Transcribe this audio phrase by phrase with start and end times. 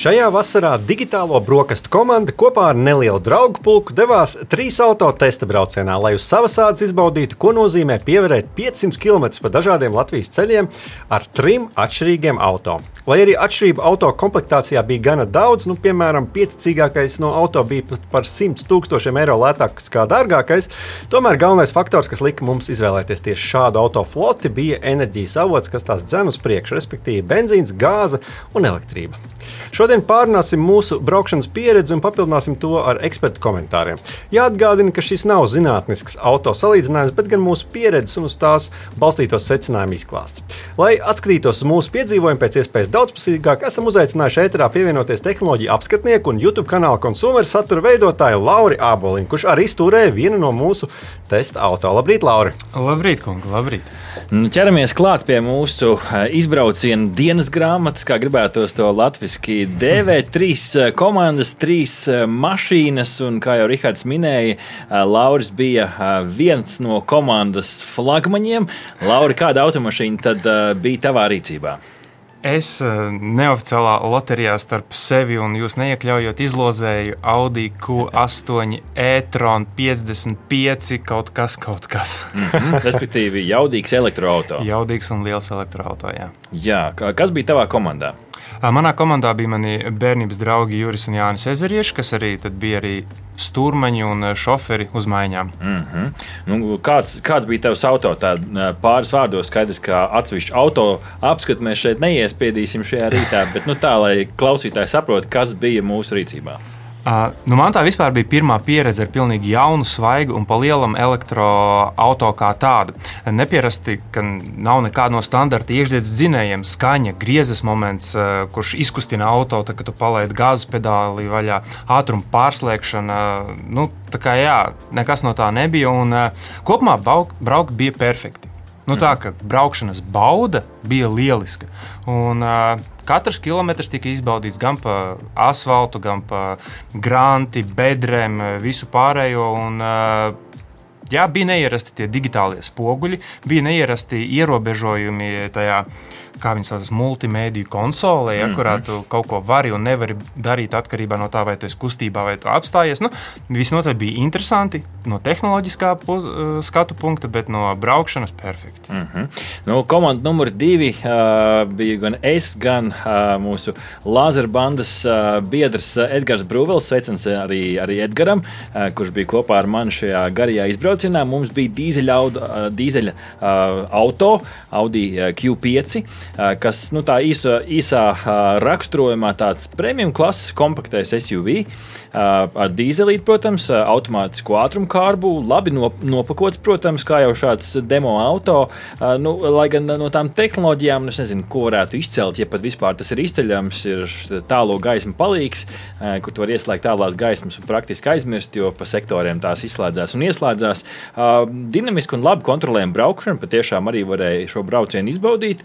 [0.00, 5.98] Šajā vasarā digitālo brokastu komanda kopā ar nelielu draugu pulku devās trīs auto testa braucienā,
[6.00, 10.70] lai uz savas ādas izbaudītu, ko nozīmē pievērēt 500 km pa dažādiem Latvijas ceļiem
[11.12, 12.78] ar trim atšķirīgiem auto.
[13.10, 18.24] Lai arī atšķirība auto komplektācijā bija gana daudz, nu, piemēram, pieticīgākais no auto bija par
[18.24, 20.70] 100 tūkstošiem eiro lētāks kā dārgākais,
[21.12, 25.84] tomēr galvenais faktors, kas lika mums izvēlēties tieši šādu auto floti, bija enerģijas avots, kas
[25.92, 28.24] tās dzen uz priekšu, respektīvi benzīns, gāze
[28.56, 29.20] un elektrība.
[29.76, 34.00] Šodien pārunāsim mūsu braukšanas pieredzi un papildināsim to ar ekspertu komentāriem.
[34.34, 38.68] Jāatgādina, ka šis nav zinātnisks auto salīdzinājums, bet gan mūsu pieredzes un uz tās
[39.00, 40.44] balstītos secinājumu izklāsts.
[40.80, 46.42] Lai atskatītos uz mūsu piedzīvojumu pēc iespējas daudzpusīgāk, esam uzaicinājuši ēterā pievienoties tehnoloģiju apskatnieku un
[46.42, 50.90] YouTube kanāla konsumeru satura veidotāju Lauri Āboliņu, kurš arī stūrēja vienu no mūsu
[51.30, 51.92] testa auto.
[51.96, 52.54] Labrīt, Lauri!
[52.74, 53.50] Labrīt, kungi!
[53.52, 53.86] Labrīt!
[54.30, 55.96] Nu, ķeramies klāt pie mūsu
[56.38, 58.86] izbrauciena dienas grāmatas, kā gribētos to
[59.30, 60.30] latviešu dēvēt.
[60.32, 60.64] Trīs
[60.96, 64.56] komandas, trīs mašīnas, un kā jau Rihards minēja,
[64.90, 65.88] Lauris bija
[66.24, 68.68] viens no komandas flagmaņiem.
[69.02, 70.46] Lauri, kāda automašīna tad
[70.80, 71.78] bija tavā rīcībā?
[72.40, 81.58] Es neoficiālā loterijā starp sevi un jūs neiekļaujot, izlozēju Audi Q8 e-tron 55, kaut kas,
[81.60, 82.26] kaut kas.
[82.32, 82.80] -hmm.
[82.86, 84.64] Respektīvi, jaudīgs elektroautorāts.
[84.64, 86.16] Jaudīgs un liels elektroautorāts.
[86.16, 86.30] Jā.
[86.96, 88.14] jā, kas bija tavā komandā?
[88.62, 92.94] Manā komandā bija mani bērnības draugi Juris un Jānis Ezerieši, kas arī bija arī
[93.40, 95.52] stūrmaņi un šoferi uz maiņām.
[95.60, 96.10] Mm -hmm.
[96.46, 98.14] nu, kāds, kāds bija tavs auto?
[98.14, 98.34] Tā,
[98.82, 103.96] pāris vārdos skaidrs, ka atsevišķu auto apskatu mēs šeit neiespiedīsim šajā rītā, bet nu, tā,
[104.00, 106.58] lai klausītāji saprotu, kas bija mūsu rīcībā.
[107.00, 112.32] Uh, nu man tā vispār bija pirmā pieredze ar pilnīgi jaunu, svaigu un palielam elektroautorātu
[112.36, 112.96] kā tādu.
[113.24, 119.62] Nepierasti, ka nav nekāda no standarta iekšzemes dzinējiem, skaņa, griezes moments, uh, kurš izkustina auto,
[119.64, 123.18] tad, kad tu palaidi gāzes pedāli vaļā, ātruma pārslēgšana.
[123.72, 124.60] Nu, tā kā jā,
[124.92, 125.88] nekas no tā nebija.
[126.04, 128.49] Un, uh, kopumā braukt bija perfekti.
[128.90, 131.68] Nu, tā kā braukšanas bauda bija lieliska.
[132.10, 136.56] Un, uh, katrs kilometrs tika izbaudīts gan pa asfaltu, gan pa
[136.94, 139.46] granti, bedrēm, visu pārējo.
[139.60, 140.64] Un, uh,
[141.12, 145.84] jā, bija neierasti tie digitālie spoguļi, bija neierasti ierobežojumi tajā
[146.42, 148.56] kā viņi sauc, multimediju konsolē, ja, mm -hmm.
[148.56, 152.24] kurā tu kaut ko vari un nevari darīt atkarībā no tā, vai tu esi kustībā
[152.24, 153.00] vai tu apstājies.
[153.00, 153.10] Nu,
[153.48, 158.92] visnotaļ bija interesanti no tehnoloģiskā puz, uh, skatu punkta, bet no braukšanas perfekti.
[158.92, 159.26] Mm -hmm.
[159.66, 162.94] nu, komanda numur divi uh, bija gan es, gan uh,
[163.40, 163.74] mūsu
[164.04, 166.80] Lāzerbandas uh, biedrs Edgars Brūvels.
[166.80, 171.24] Sveicams arī, arī Edgaram, uh, kurš bija kopā ar mani šajā garajā izbraucienā.
[171.24, 174.40] Mums bija dīzeļa, uh, dīzeļa uh, auto,
[174.70, 176.02] Audi Q5
[176.36, 178.04] kas nu, tā īsā, īsā
[178.62, 181.64] raksturojumā tāds premium klases kompaktais SUV
[182.12, 188.64] ar dīzelīti, protams, automātisku ātrumu kārbu, labi nopakots, protams, kā jau šāds demo auto.
[189.22, 192.98] Nu, lai gan no tām tehnoloģijām, nu, es nezinu, ko varētu izcelt, ja pat vispār
[192.98, 195.66] tas ir izceļams, ir tālo gaismu palīgs,
[196.24, 200.26] kur tu vari ieslēgt tālās gaismas un praktiski aizmirst, jo pa sektoriem tās izslēdzās un
[200.26, 200.84] ieslēdzās.
[201.76, 205.62] Dinamiski un labi kontrolējama braukšana, patiešām arī varēja šo braucienu izbaudīt.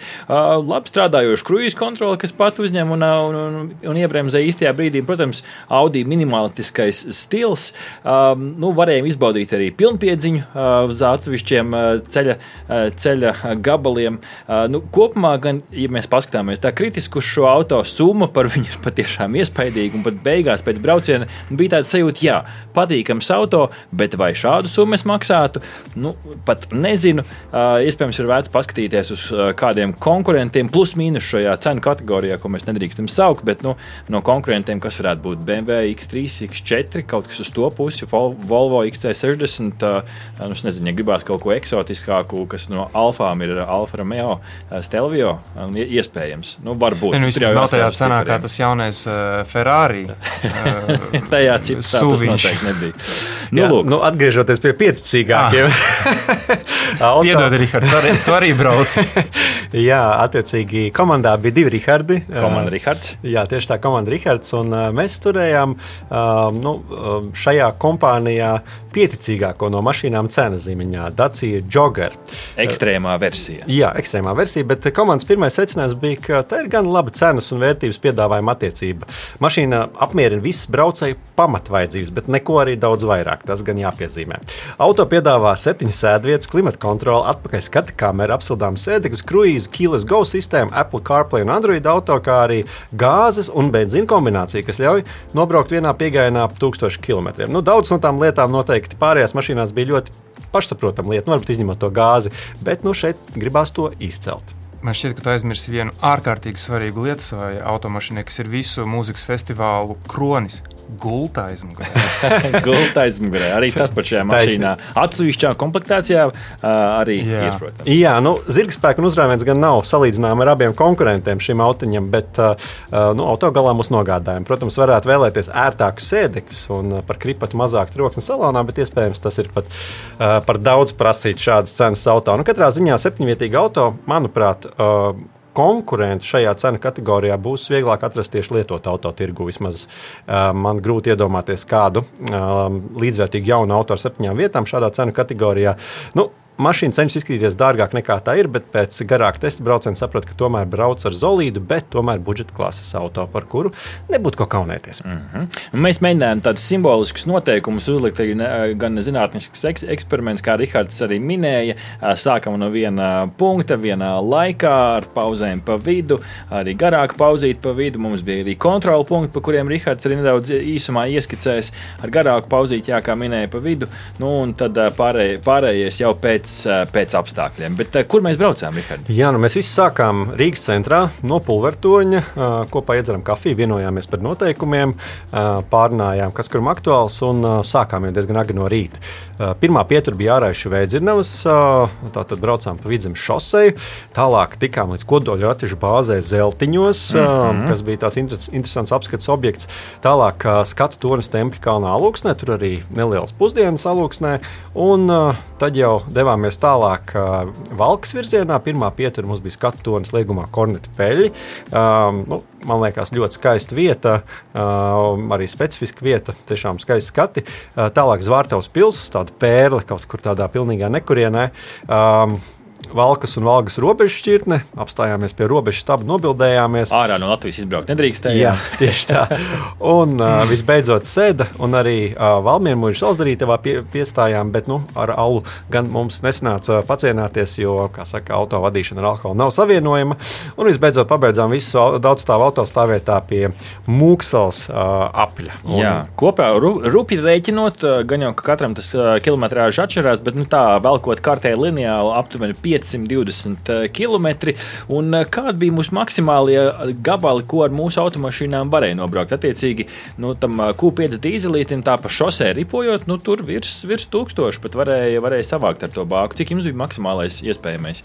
[0.62, 5.02] Labi strādājoša kruīza kontrole, kas pat uzņem un, un, un, un iebremzē īstajā brīdī.
[5.06, 5.44] Protams,
[5.74, 7.70] Audi minimalistiskais stils.
[8.04, 13.34] Um, nu, varējām izbaudīt arī pilnpiedziņu uh, uz atsevišķiem uh, ceļa, uh, ceļa
[13.66, 14.20] gabaliem.
[14.46, 18.72] Uh, nu, kopumā, gan, ja mēs paskatāmies tā kritiski uz šo auto, summa par viņu
[18.72, 20.00] ir patiešām iespaidīga.
[20.00, 22.40] Un pat beigās pēc brauciena bija tāds sajūta, jā,
[22.76, 25.64] patīkams auto, bet vai šādu summu es maksātu?
[26.00, 26.14] Nu,
[26.48, 27.26] pat nezinu.
[27.50, 32.52] Uh, iespējams, ir vērts paskatīties uz uh, kādiem konkurentiem, plus mīnus šajā cenu kategorijā, ko
[32.54, 33.76] mēs nedrīkstam saukt, bet nu,
[34.12, 39.86] no konkurentiem, kas varētu būt BMW X3 X4, kaut kas uz to pusi, Volvo XC60.
[40.40, 44.40] Nu, es nezinu, ja gribās kaut ko eksotiskāku, kas no Alfām ir Alfa Romeo
[44.86, 45.38] Stelvio.
[45.86, 47.18] Iespējams, nu, varbūt.
[47.22, 50.06] Nu, jau nav tajā cenā, kā tas jaunais uh, Ferrari.
[50.08, 53.10] Uh, tajā cipsā tas noteikti nebija.
[53.54, 53.90] Nu, Jā, lūk.
[53.90, 55.70] nu, atgriežoties pie pieticīgākiem.
[57.06, 57.24] Auto...
[57.26, 59.04] Piedod, Rihard, es to arī braucu.
[59.90, 60.02] Jā,
[60.36, 62.20] attiecīgi komandā bija divi Rihardi.
[62.28, 63.16] Komanda Rihards.
[63.24, 64.52] Jā, tieši tā komanda Rihards.
[64.60, 66.74] Un mēs turējām um, nu,
[67.40, 68.58] šajā kompānijā
[68.96, 72.16] vispieticīgāko no mašīnām cenas ziņā- Dacia Jogger.
[72.58, 73.66] Ekstrēmā versija.
[73.68, 77.60] Jā, ekstrēmā versija, bet komandas pirmais secinājums bija, ka tā ir gan laba cenas un
[77.60, 79.06] vērtības piedāvājuma attiecība.
[79.40, 83.44] Mašīna apmierina visas braucēju pamatvaidzības, bet neko arī daudz vairāk.
[83.46, 84.40] Tas gan jāpiezīmē.
[84.80, 90.72] Auto piedāvā septiņas sēdvietas, klimata kontroli, atpakaļ skatu kameru, apsildāmas sēdekļus, kruīzu, Keyless Go sistēmu,
[90.74, 92.64] Apple CarPlay un Android auto, kā arī
[92.94, 95.04] gāzes un benzīna kombinācija, kas ļauj
[95.34, 97.52] nobraukt vienā piegājienā ap 1000 km.
[97.52, 100.14] Nu, daudz no tām lietām noteikti pārējās mašīnās bija ļoti
[100.54, 102.32] pašsaprotama lieta, nu, varbūt izņemot to gāzi,
[102.64, 104.54] bet nu, šeit gribās to izcelt.
[104.86, 109.26] Man šķiet, ka tu aizmirsti vienu ārkārtīgi svarīgu lietu savai automašīnai, kas ir visu mūzikas
[109.26, 110.60] festivālu kronis.
[111.02, 111.90] Gulta aizmugurē.
[112.66, 113.50] Gulta aizmugurē.
[113.58, 114.74] Arī tas pat šajā mašīnā.
[115.02, 117.42] Atsevišķā komplektācijā uh, arī Jā.
[117.48, 117.58] ir.
[117.62, 117.90] Protams.
[117.90, 122.56] Jā, nu, zirgspēka un uzrāviens gan nav salīdzināms ar abiem konkurentiem šim autiņam, bet uh,
[123.18, 124.48] nu, auto galā mums nogādājumi.
[124.48, 129.52] Protams, varētu vēlēties ērtākus sēdekļus un par kripatu mazāk troksni salonā, bet iespējams tas ir
[129.56, 132.38] pat uh, par daudz prasīt šādas cenas auto.
[132.38, 135.16] Nu, katrā ziņā septiņvietīga auto, manuprāt, uh,
[135.56, 139.50] konkurentu šajā cenu kategorijā būs vieglāk atrast tieši lietotu autotirgu.
[139.50, 142.06] Vismaz uh, man grūti iedomāties kādu
[143.02, 145.76] līdzvērtīgu jaunu auto ar septiņām vietām šādā cenu kategorijā.
[146.18, 146.30] Nu,
[146.62, 150.68] mašīna cenšas izskatīties dārgāk nekā tā ir, bet pēc garāka testa brauciena saprot, ka tomēr
[150.70, 153.72] brauc ar solīdu, bet tomēr budžeta klases auto, par kuru
[154.12, 155.04] nebūtu ko kaunēties.
[155.06, 155.48] Mm -hmm.
[155.86, 158.22] Mēs mēģinājām tādus simboliskus noteikumus uzlikt,
[158.78, 161.76] gan zinātnisks eks eksperiments, kā Rihards arī minēja.
[162.02, 166.20] Sākam no viena punkta, vienā laikā, ar pauzēm pa vidu,
[166.52, 168.00] arī garāku pauzīt pa vidu.
[168.00, 171.72] Mums bija arī kontrola punkti, pa kuriem Rihards arī nedaudz īsumā ieskicēs
[172.04, 173.88] ar garāku pauzīt, jā, kā minēja pa vidu.
[174.20, 177.76] Nu, un tad pārēj, pārējais jau pēc pēc, eh, pēc apstākļiem.
[177.76, 179.08] Bet, eh, kur mēs braucām, Rihard?
[179.08, 182.18] Jā, nu mēs visi sākām Rīgas centrā no Pulvertoņa.
[182.18, 184.96] Eh, kopā iedzeram kafiju, vienojāmies par noteikumiem,
[185.32, 189.00] pārunājām, kas kuram aktuāls un sākām jau diezgan agri no rīta.
[189.60, 191.44] Pirmā pietura bija ārējuši Veidzirnavas,
[192.14, 193.76] tātad braucām pa vidzemes šoseju,
[194.14, 197.68] tālāk tikām līdz kodoļu attižu bāzē Zeltiņos, mm -hmm.
[197.68, 199.68] kas bija tās interesants apskats objekts.
[200.02, 204.40] Tālāk skatu tornis Tempļa kalnā alūksnē, tur arī neliels pusdienas alūksnē,
[204.76, 208.60] un tad jau devām devāmies tālāk uh, Valkas virzienā.
[208.64, 211.32] Pirmā pietura mums bija skatu tonis liegumā Korneta peļi.
[211.72, 214.18] Um, nu, man liekas, ļoti skaista vieta,
[214.54, 217.46] uh, arī specifiska vieta, tiešām skaisti skati.
[217.76, 221.50] Uh, tālāk Zvārtavas pilsēta, tāda pērle kaut kur tādā pilnīgā nekurienē.
[221.88, 222.40] Um,
[222.94, 224.62] Valkas un Valgas robežu šķirtne.
[224.80, 226.92] Apstājāmies pie robežas stūra, nobildējāmies.
[226.96, 228.36] Ārā no Latvijas izbraukt nedrīkstēja.
[228.38, 229.24] Jā, tieši tā.
[229.86, 235.14] Un uh, visbeidzot sēda, un arī uh, Valmiera mūža salsdarītavā pie, piestājām, bet nu, ar
[235.16, 240.20] alu gan mums nesanāca pacienāties, jo, kā saka, auto vadīšana ar alkoholu nav savienojama.
[240.60, 243.50] Un visbeidzot pabeidzām visu daudzstāvu autostāvvietā pie
[243.90, 245.60] Mūksels uh, apļa.
[245.66, 248.92] Un, Jā, kopā rupi rēķinot, gan jau ka katram tas
[249.26, 254.54] kilometrāžs atšķirās, bet nu, tā velkot kartē lineāli aptuveni 5 520 eh, km.
[254.96, 256.60] Un eh, kādi bija mūsu maksimālie
[257.06, 259.36] gabali, ko ar mūsu automašīnām varēja nobraukt?
[259.36, 259.88] Attiecīgi,
[260.22, 264.80] nu, tam eh, Q5 dīzelītam tā pa šosē ripojot, nu, tur virs, virs tūkstoša pat
[264.82, 266.38] varēja, varēja savākt ar to bāku.
[266.40, 268.04] Cik jums bija maksimālais iespējamais?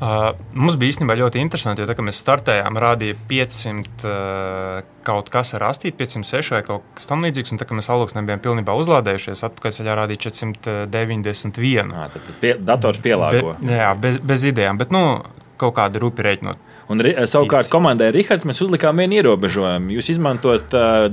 [0.00, 5.52] Uh, mums bija īstenībā ļoti interesanti, jo tā, mēs startējām, rādīja 500 uh, kaut kas
[5.58, 7.52] ar astīti, 506 vai kaut kas tamlīdzīgs.
[7.52, 11.92] Un tā kā mēs alūksnē bijām pilnībā uzlādējušies, atpakaļceļā rādīja 491.
[11.92, 13.52] À, tad pie, dators pielāgo.
[13.60, 15.04] Be, jā, bez, bez idejām, bet nu,
[15.60, 16.64] kaut kādi rupi rēķinot.
[16.90, 16.98] Un
[17.30, 19.92] savukārt komandai Rihards mēs uzlikām vienu ierobežojumu.
[19.94, 21.04] Jūs izmantot uh,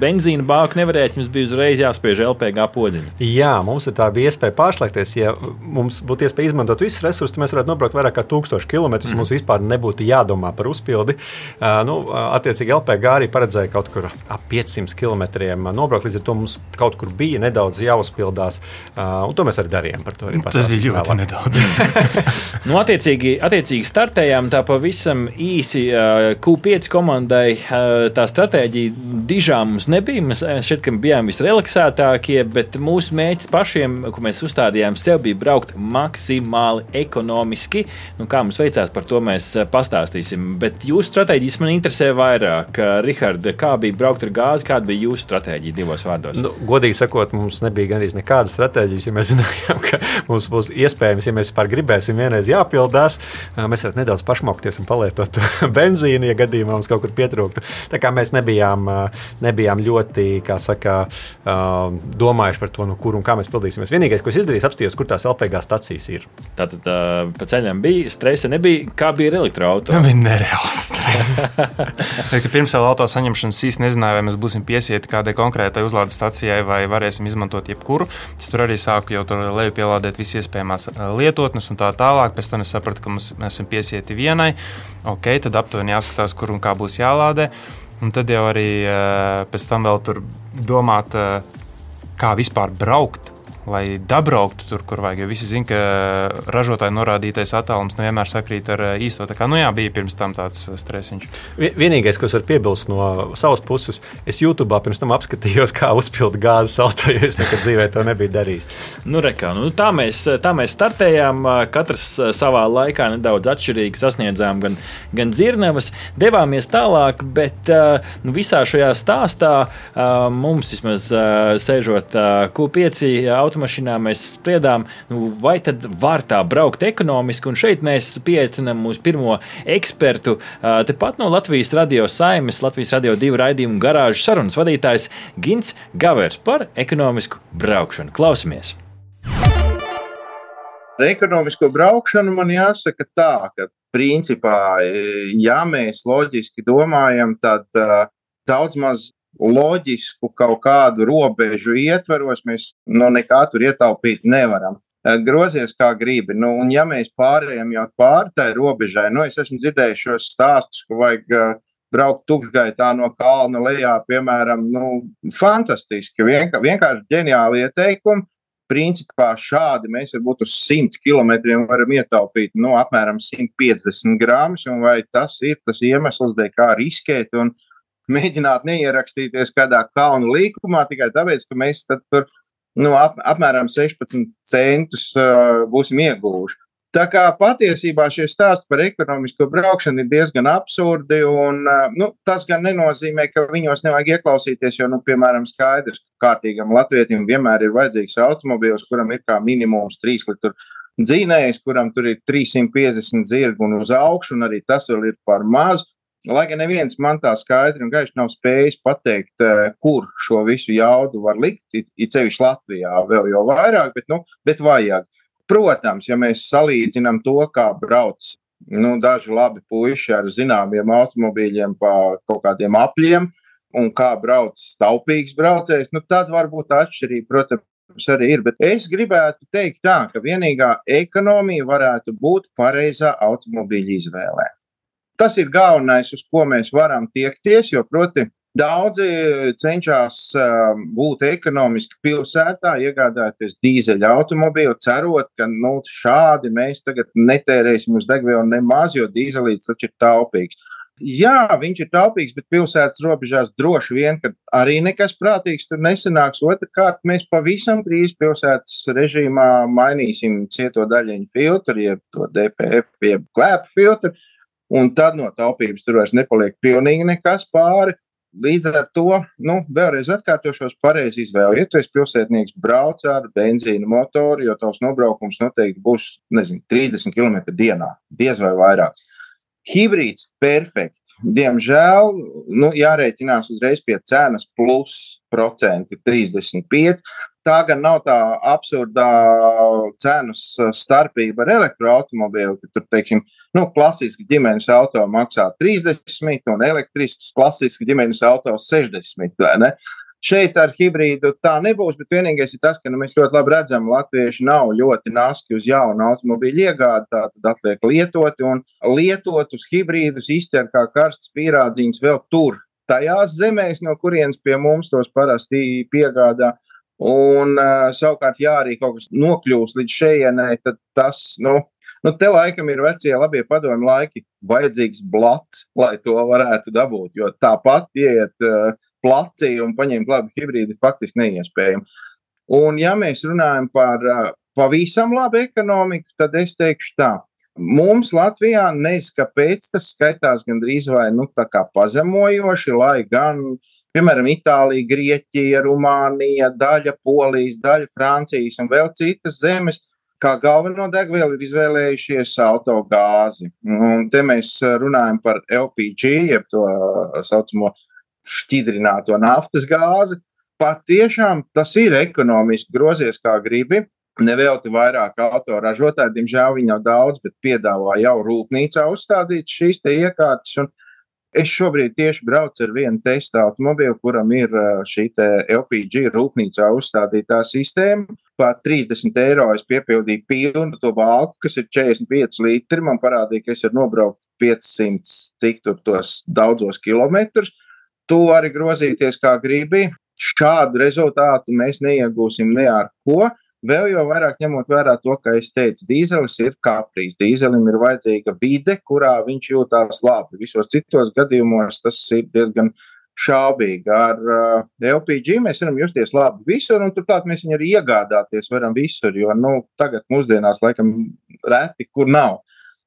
[0.00, 3.14] benzīna bāku nevarējāt, jums bija uzreiz jāspiež LPG podziņa.
[3.24, 5.14] Jā, mums ir tā bija iespēja pārslēgties.
[5.16, 5.32] Ja
[5.62, 8.98] mums būtu iespēja izmantot visus resursus, tad mēs varētu nobraukt vairāk kā 1000 km.
[8.98, 9.22] Mm.
[9.22, 11.16] Mums vispār nebūtu jādomā par uzpildi.
[11.56, 15.24] Uh, nu, attiecīgi LPG arī paredzēja kaut kur ap 500 km
[15.72, 16.10] nobraukt.
[16.10, 18.60] Līdz ar to mums kaut kur bija nedaudz jāuzpildās.
[18.92, 20.04] Uh, un to mēs arī darījām.
[20.52, 21.64] Tas bija ļoti nedaudz.
[22.68, 25.90] nu, attiecīgi, attiecīgi startējām tā pavisam pavisam īsi
[26.42, 27.56] Q5 komandai
[28.14, 28.92] tā stratēģija
[29.28, 30.22] dižām mums nebija.
[30.22, 36.84] Mēs šeit bijām visrelaksētākie, bet mūsu mērķis pašiem, ko mēs uzstādījām sev, bija braukt maksimāli
[36.92, 37.86] ekonomiski.
[38.18, 40.58] Nu, kā mums veicās, par to mēs pastāstīsim.
[40.62, 42.80] Bet jūsu stratēģijas man interesē vairāk.
[43.04, 46.40] Rihard, kā bija braukt ar gāzi, kāda bija jūsu stratēģija divos vārdos?
[46.42, 51.28] Nu, godīgi sakot, mums nebija gandrīz nekādas stratēģijas, jo mēs zinājām, ka mums būs iespējams,
[51.28, 53.18] ja mēs vispār gribēsim vienreiz jāpildās,
[53.56, 55.44] mēs varētu nedaudz pašmokties un palietot lietotu
[55.76, 57.62] benzīnu, ja gadījumā mums kaut kur pietrūktu.
[57.92, 58.88] Tā kā mēs nebijām,
[59.44, 61.06] nebijām ļoti, kā saka,
[61.44, 63.92] domājuši par to, nu, kur un kā mēs pildīsimies.
[63.92, 66.26] Vienīgais, ko es izdarīju, apstājos, kur tās LPG stacijas ir.
[66.58, 66.86] Tātad
[67.38, 68.88] pa ceļam bija stresa, nebija.
[68.96, 69.92] Kā bija ar elektroautorātu?
[69.92, 70.91] Tā bija nereāls.
[72.52, 76.82] Pirms vēl auto saņemšanas īsti nezināju, vai mēs būsim piesieti kādai konkrētai uzlādes stacijai, vai
[76.90, 78.08] varēsim izmantot jebkuru.
[78.38, 79.24] Es tur arī sāku jau
[79.56, 82.36] leju pielādēt visas iespējamās lietotnes un tā tālāk.
[82.36, 84.52] Pēc tam es sapratu, ka mums, mēs esam piesieti vienai.
[85.08, 87.50] Ok, tad aptuveni jāskatās, kur un kā būs jālādē.
[88.02, 88.68] Un tad jau arī
[89.52, 90.24] pēc tam vēl tur
[90.58, 91.14] domāt,
[92.18, 93.30] kā vispār braukt
[93.66, 95.22] lai dabrauktu tur, kur vajag.
[95.22, 95.78] Jo visi zina, ka
[96.50, 99.26] ražotāja norādītais attālums nevienmēr sakrīt ar eh, īsto.
[99.28, 101.28] Tā kā nu jā, bija pirms tam tāds eh, stresiņš.
[101.78, 106.42] Vienīgais, ko es varu piebilst no savas puses, es YouTube pirms tam apskatījos, kā uzpildīt
[106.42, 108.66] gāzes auto, jo es nekad dzīvē to nebiju darījis.
[109.06, 111.46] Nu, rekā, nu, tā, mēs, tā mēs startējām.
[111.72, 114.76] Katrs savā laikā nedaudz atšķirīgi sasniedzām gan,
[115.14, 117.70] gan dzirnavas, devāmies tālāk, bet
[118.24, 119.52] nu, visā šajā stāstā
[120.34, 121.08] mums vismaz
[121.62, 122.16] sēžot
[122.56, 127.50] Q5 auto automašīnā mēs spriedām, nu, vai tad var tā braukt ekonomiski.
[127.52, 130.38] Un šeit mēs pieaicinām mūsu pirmo ekspertu,
[130.88, 135.10] tepat no Latvijas radio saimes, Latvijas radio divu raidījumu garāžu sarunas vadītājs
[135.42, 138.14] Gins Gavers par ekonomisku braukšanu.
[138.16, 138.76] Klausamies!
[140.92, 144.80] Par ekonomisko braukšanu man jāsaka tā, ka principā,
[145.40, 148.06] ja mēs loģiski domājam, tad uh,
[148.48, 149.10] daudz maz
[149.40, 154.76] loģisku kaut kādu robežu ietvaros mēs no nekā tur ietaupīt nevaram.
[155.02, 156.34] Eh, grozies kā gribi.
[156.38, 160.84] Nu, un, ja mēs pārējām jau pāri tai robežai, nu, es esmu dzirdējis šos stāstus,
[160.86, 161.56] ka vajag uh,
[161.92, 164.92] braukt tukšgaitā no kalna lejā, piemēram, nu,
[165.34, 168.28] fantastiski, vienk vienkārši ģeniāli ieteikumi.
[168.70, 171.34] Principā šādi mēs varbūt uz 100 km
[171.68, 177.50] varam ietaupīt nu, apmēram 150 gramus, vai tas ir tas iemesls, dēļ kā riskēt un,
[178.10, 182.26] mēģināt neierakstīties kādā kalnu līkumā tikai tāpēc, ka mēs tur
[182.78, 186.58] nu, ap, apmēram 16 centus uh, būsim ieguvuši.
[186.92, 192.44] Tā kā patiesībā šie stāsti par ekonomisko braukšanu ir diezgan absurdi, un uh, nu, tas
[192.48, 197.72] gan nenozīmē, ka viņos nevajag ieklausīties, jo, nu, piemēram, skaidrs, ka kārtīgam latvietim vienmēr ir
[197.76, 200.52] vajadzīgs automobīls, kuram ir kā minimums 3 litru
[201.00, 205.48] dzinējs, kuram tur ir 350 zirgu un uz augšu, un arī tas vēl ir par
[205.48, 205.88] mazu.
[206.30, 210.70] Lai gan neviens man tā skaidri un gaiši nav spējis pateikt, eh, kur šo visu
[210.70, 215.08] jaudu var likt, it sevišķi Latvijā vēl jau vairāk, bet, nu, bet vajag.
[215.50, 218.36] Protams, ja mēs salīdzinām to, kā brauc
[218.70, 221.92] nu, daži labi puiši ar zināmiem automobīļiem pa
[222.30, 223.28] kaut kādiem apļiem,
[223.74, 228.46] un kā brauc taupīgs braucējs, nu, tad varbūt atšķirība, protams, arī ir.
[228.46, 234.50] Bet es gribētu teikt tā, ka vienīgā ekonomija varētu būt pareizā automobīļa izvēlē.
[235.22, 239.06] Tas ir galvenais, uz ko mēs varam tiekties, jo, proti, Daudzi
[239.56, 247.96] cenšas uh, būt ekonomiski pilsētā, iegādāties dīzeļa automobīlu, cerot, ka nu, šādi mēs tagad netērēsim
[247.96, 250.60] uz degvielu nemaz, jo dīzelīts taču ir taupīgs.
[251.00, 256.44] Jā, viņš ir taupīgs, bet pilsētas robežās droši vien, ka arī nekas prātīgs tur nesanāks.
[256.44, 263.72] Otrakārt, mēs pavisam drīz pilsētas režīmā mainīsim cieto daļiņu filtru, jeb to DPF, jeb klēpu
[263.80, 264.12] filtru
[264.72, 267.94] un tad no taupības tur vairs nepaliek pilnīgi nekas pāri.
[268.32, 271.58] Līdz ar to, nu, vēlreiz atkārtošos, pareizi izvēle.
[271.60, 277.12] Ja tu esi pilsētnieks, brauc ar benzīna motoru, jo tavs nobraukums noteikti būs, nezinu, 30
[277.12, 278.96] km dienā, diez vai vairāk.
[279.68, 281.18] Hibrīds perfekts.
[281.20, 282.08] Diemžēl
[282.56, 287.04] nu, jārēķinās uzreiz pie cenas plus procenti 35.
[287.42, 288.16] Tā gan nav tā
[288.52, 289.06] absurdā
[290.02, 290.44] cenas
[290.78, 293.24] starpība ar elektroautobīlu, ka tur, teiksim,
[293.56, 299.74] nu, klasiski ģimenes auto maksā 30 un elektrisks klasiski ģimenes auto 60.
[300.22, 303.88] Šeit ar hibrīdu tā nebūs, bet vienīgais ir tas, ka nu, mēs ļoti labi redzam,
[303.90, 307.08] ka latvieši nav ļoti naski uz jaunu automobīļu iegādi.
[307.10, 308.62] Tad atliek lietoti un
[308.94, 315.10] lietotus hibrīdus izķer kā karstas pierādziņas vēl tur, tajās zemēs, no kurienes pie mums tos
[315.10, 316.54] parasti piegādā.
[317.02, 321.56] Un, uh, savukārt, ja arī kaut kas nokļūs līdz šejienei, tad tas, nu,
[322.04, 324.22] nu, te laikam ir vecie labie padomi laiki.
[324.46, 327.10] Vajadzīgs blats, lai to varētu dabūt.
[327.18, 331.82] Jo tāpat iet uh, placī un paņemt labu hibrīdu faktiski neiespējami.
[332.52, 337.12] Un, ja mēs runājam par uh, pavisam labu ekonomiku, tad es teikšu tā.
[337.60, 341.26] Mums Latvijā nezinu, kāpēc tas skaitās gandrīz vai nu,
[341.74, 343.42] pazemojoši, lai gan
[343.92, 349.82] piemēram, Itālija, Grieķija, Rumānija, daļa Polijas, daļa Francijas un vēl citas zemes.
[350.22, 353.48] Kā galveno degvielu ir izvēlējušies autogāzi.
[353.66, 356.62] Un te mēs runājam par LPG, jeb to
[357.26, 357.72] saucamo
[358.22, 360.20] šķidrināto naftas gāzi.
[360.62, 363.82] Patiešām tas ir ekonomiski grozies kā gribi.
[364.20, 370.68] Nevelti vairāk autoražotāji, diemžēl viņi nav daudz, bet piedāvā jau rūpnīcā uzstādīt šīs iekārtas.
[371.32, 374.52] Es šobrīd tieši braucu ar vienu testu automobīlu, kuram ir
[374.84, 375.06] šī
[375.48, 378.18] LPG rūpnīcā uzstādītā sistēma.
[378.36, 382.84] Par 30 eiro es piepildīju pilnu to bāku, kas ir 45 litri.
[382.84, 387.54] Man parādīja, ka es varu nobraukt 500 tik tur tos daudzos kilometrus.
[388.04, 389.86] Tu vari grozīties kā gribi.
[390.20, 393.30] Šādu rezultātu mēs neiegūsim ne ar ko.
[393.62, 397.14] Vēl jau vairāk ņemot vērā to, ka es teicu, dīzelis ir kaprīs.
[397.20, 400.40] Dīzelim ir vajadzīga vide, kurā viņš jūtās labi.
[400.40, 402.72] Visos citos gadījumos tas ir diezgan
[403.22, 403.86] šaubīgi.
[403.94, 404.66] Ar uh,
[404.96, 409.30] LPG mēs varam justies labi visur, un turklāt mēs viņu arī iegādāties varam visur, jo
[409.38, 410.90] nu, tagad mūsdienās laikam
[411.46, 412.40] reti, kur nav.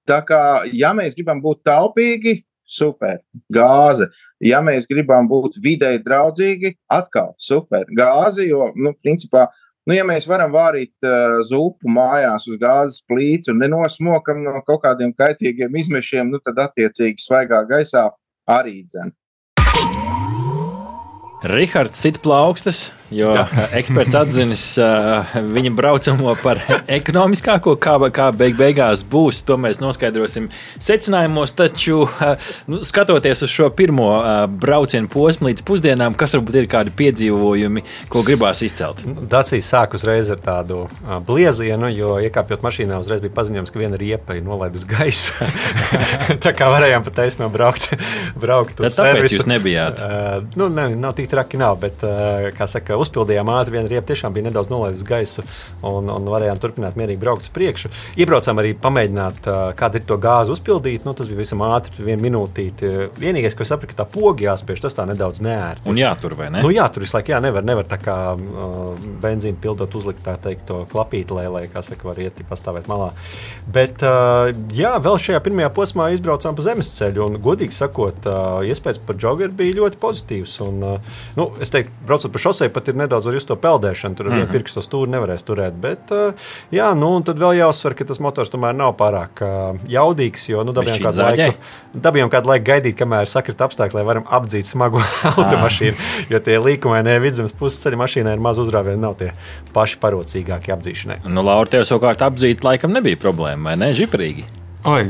[0.05, 0.41] Tā kā,
[0.75, 3.21] ja mēs gribam būt taupīgi, super,
[3.53, 4.09] gāze.
[4.43, 10.05] Ja mēs gribam būt videi draudzīgi, atkal super, gāze, jo, nu, principā, uh, Nu, ja
[10.07, 15.77] mēs varam vārīt uh, zupu mājās uz gāzes plīts un nenosmokam no kaut kādiem kaitīgiem
[15.77, 18.07] izmešiem, nu, tad attiecīgi svaigā gaisā
[18.49, 19.13] arī dzēn.
[21.45, 23.29] Rihards sit plaukstas, jo
[23.79, 26.57] eksperts atzinis uh, viņa braucamo par
[26.97, 29.43] ekonomiskāko, kā, kā beig beigās būs.
[29.45, 30.47] To mēs noskaidrosim
[30.81, 31.53] secinājumos.
[31.55, 36.69] Taču, uh, nu, skatoties uz šo pirmo uh, braucienu posmu līdz pusdienām, kas varbūt ir
[36.71, 39.03] kādi piedzīvojumi, ko gribās izcelt?
[39.05, 40.85] Dacīs sāk uzreiz ar tādu
[41.27, 45.51] bliezienu, jo iekāpjot mašīnā, uzreiz bija paziņojums, ka viena riepa ir nolaidusi gaisu.
[46.45, 47.91] Tā kā varējām pat taisno braukt.
[48.41, 49.39] braukt Tad tāpēc servisu.
[49.43, 50.01] jūs nebijāt?
[50.01, 53.75] Uh, nu, ne, nav tik traki nav, bet, uh, kā saka, uzpildījām ātri.
[53.75, 55.45] Viena riepa tiešām bija nedaudz nolaidusi gaisu,
[55.85, 57.91] un, un varējām turpināt mierīgi braukt uz priekšu.
[58.19, 61.05] Iebraucām arī pamēģināt, uh, kāda ir to gāzi uzpildīt.
[61.07, 63.09] Nu, tas bija visam ātri, viena minūtīte.
[63.19, 65.87] Vienīgais, ko es sapratu, ka tā poga jāspiež, tas tā nedaudz neērti.
[65.91, 66.63] Un jātur vai ne?
[66.65, 70.37] Nu, jā, tur visu laiku jā, nevar, nevar tā kā uh, benzīnu pildot, uzlikt tā
[70.41, 73.11] teikt, to klapīti, lai, lai kā saka, var iet pastāvēt malā.
[73.75, 78.61] Bet, uh, jā, vēl šajā pirmajā posmā izbraucām pa zemes ceļu, un, godīgi sakot, uh,
[78.67, 80.55] iespējas par joggeru bija ļoti pozitīvas.
[80.65, 84.15] Un, uh, nu, es teiktu, braucot pa šosei, pat ir nedaudz just to peldēšanu.
[84.15, 84.51] Tur mm -hmm.
[84.51, 85.73] pirkstu stūri nevarēs turēt.
[85.81, 86.33] Bet, uh,
[86.71, 90.49] jā, nu, tad vēl jāuzsver, ka tas motors tomēr nav pārāk uh, jaudīgs.
[90.49, 91.57] Jo nu, dabījām, kādu laiku,
[91.93, 95.01] dabījām kādu laiku gaidīt, kamēr sakrita apstākļi, lai varam apdzīt smagu
[95.37, 95.95] automašīnu.
[96.29, 99.31] Jo tie līkumaini vidzemes pusceļa mašīnai ir maz uzrāvieni, nav tie
[99.73, 101.21] paši parocīgākie apdzīšanai.
[101.27, 103.93] Nu, Laura, tev savukārt apdzīt laikam nebija problēma, vai ne?
[103.97, 104.45] Žiprīgi.
[104.85, 105.09] Oi,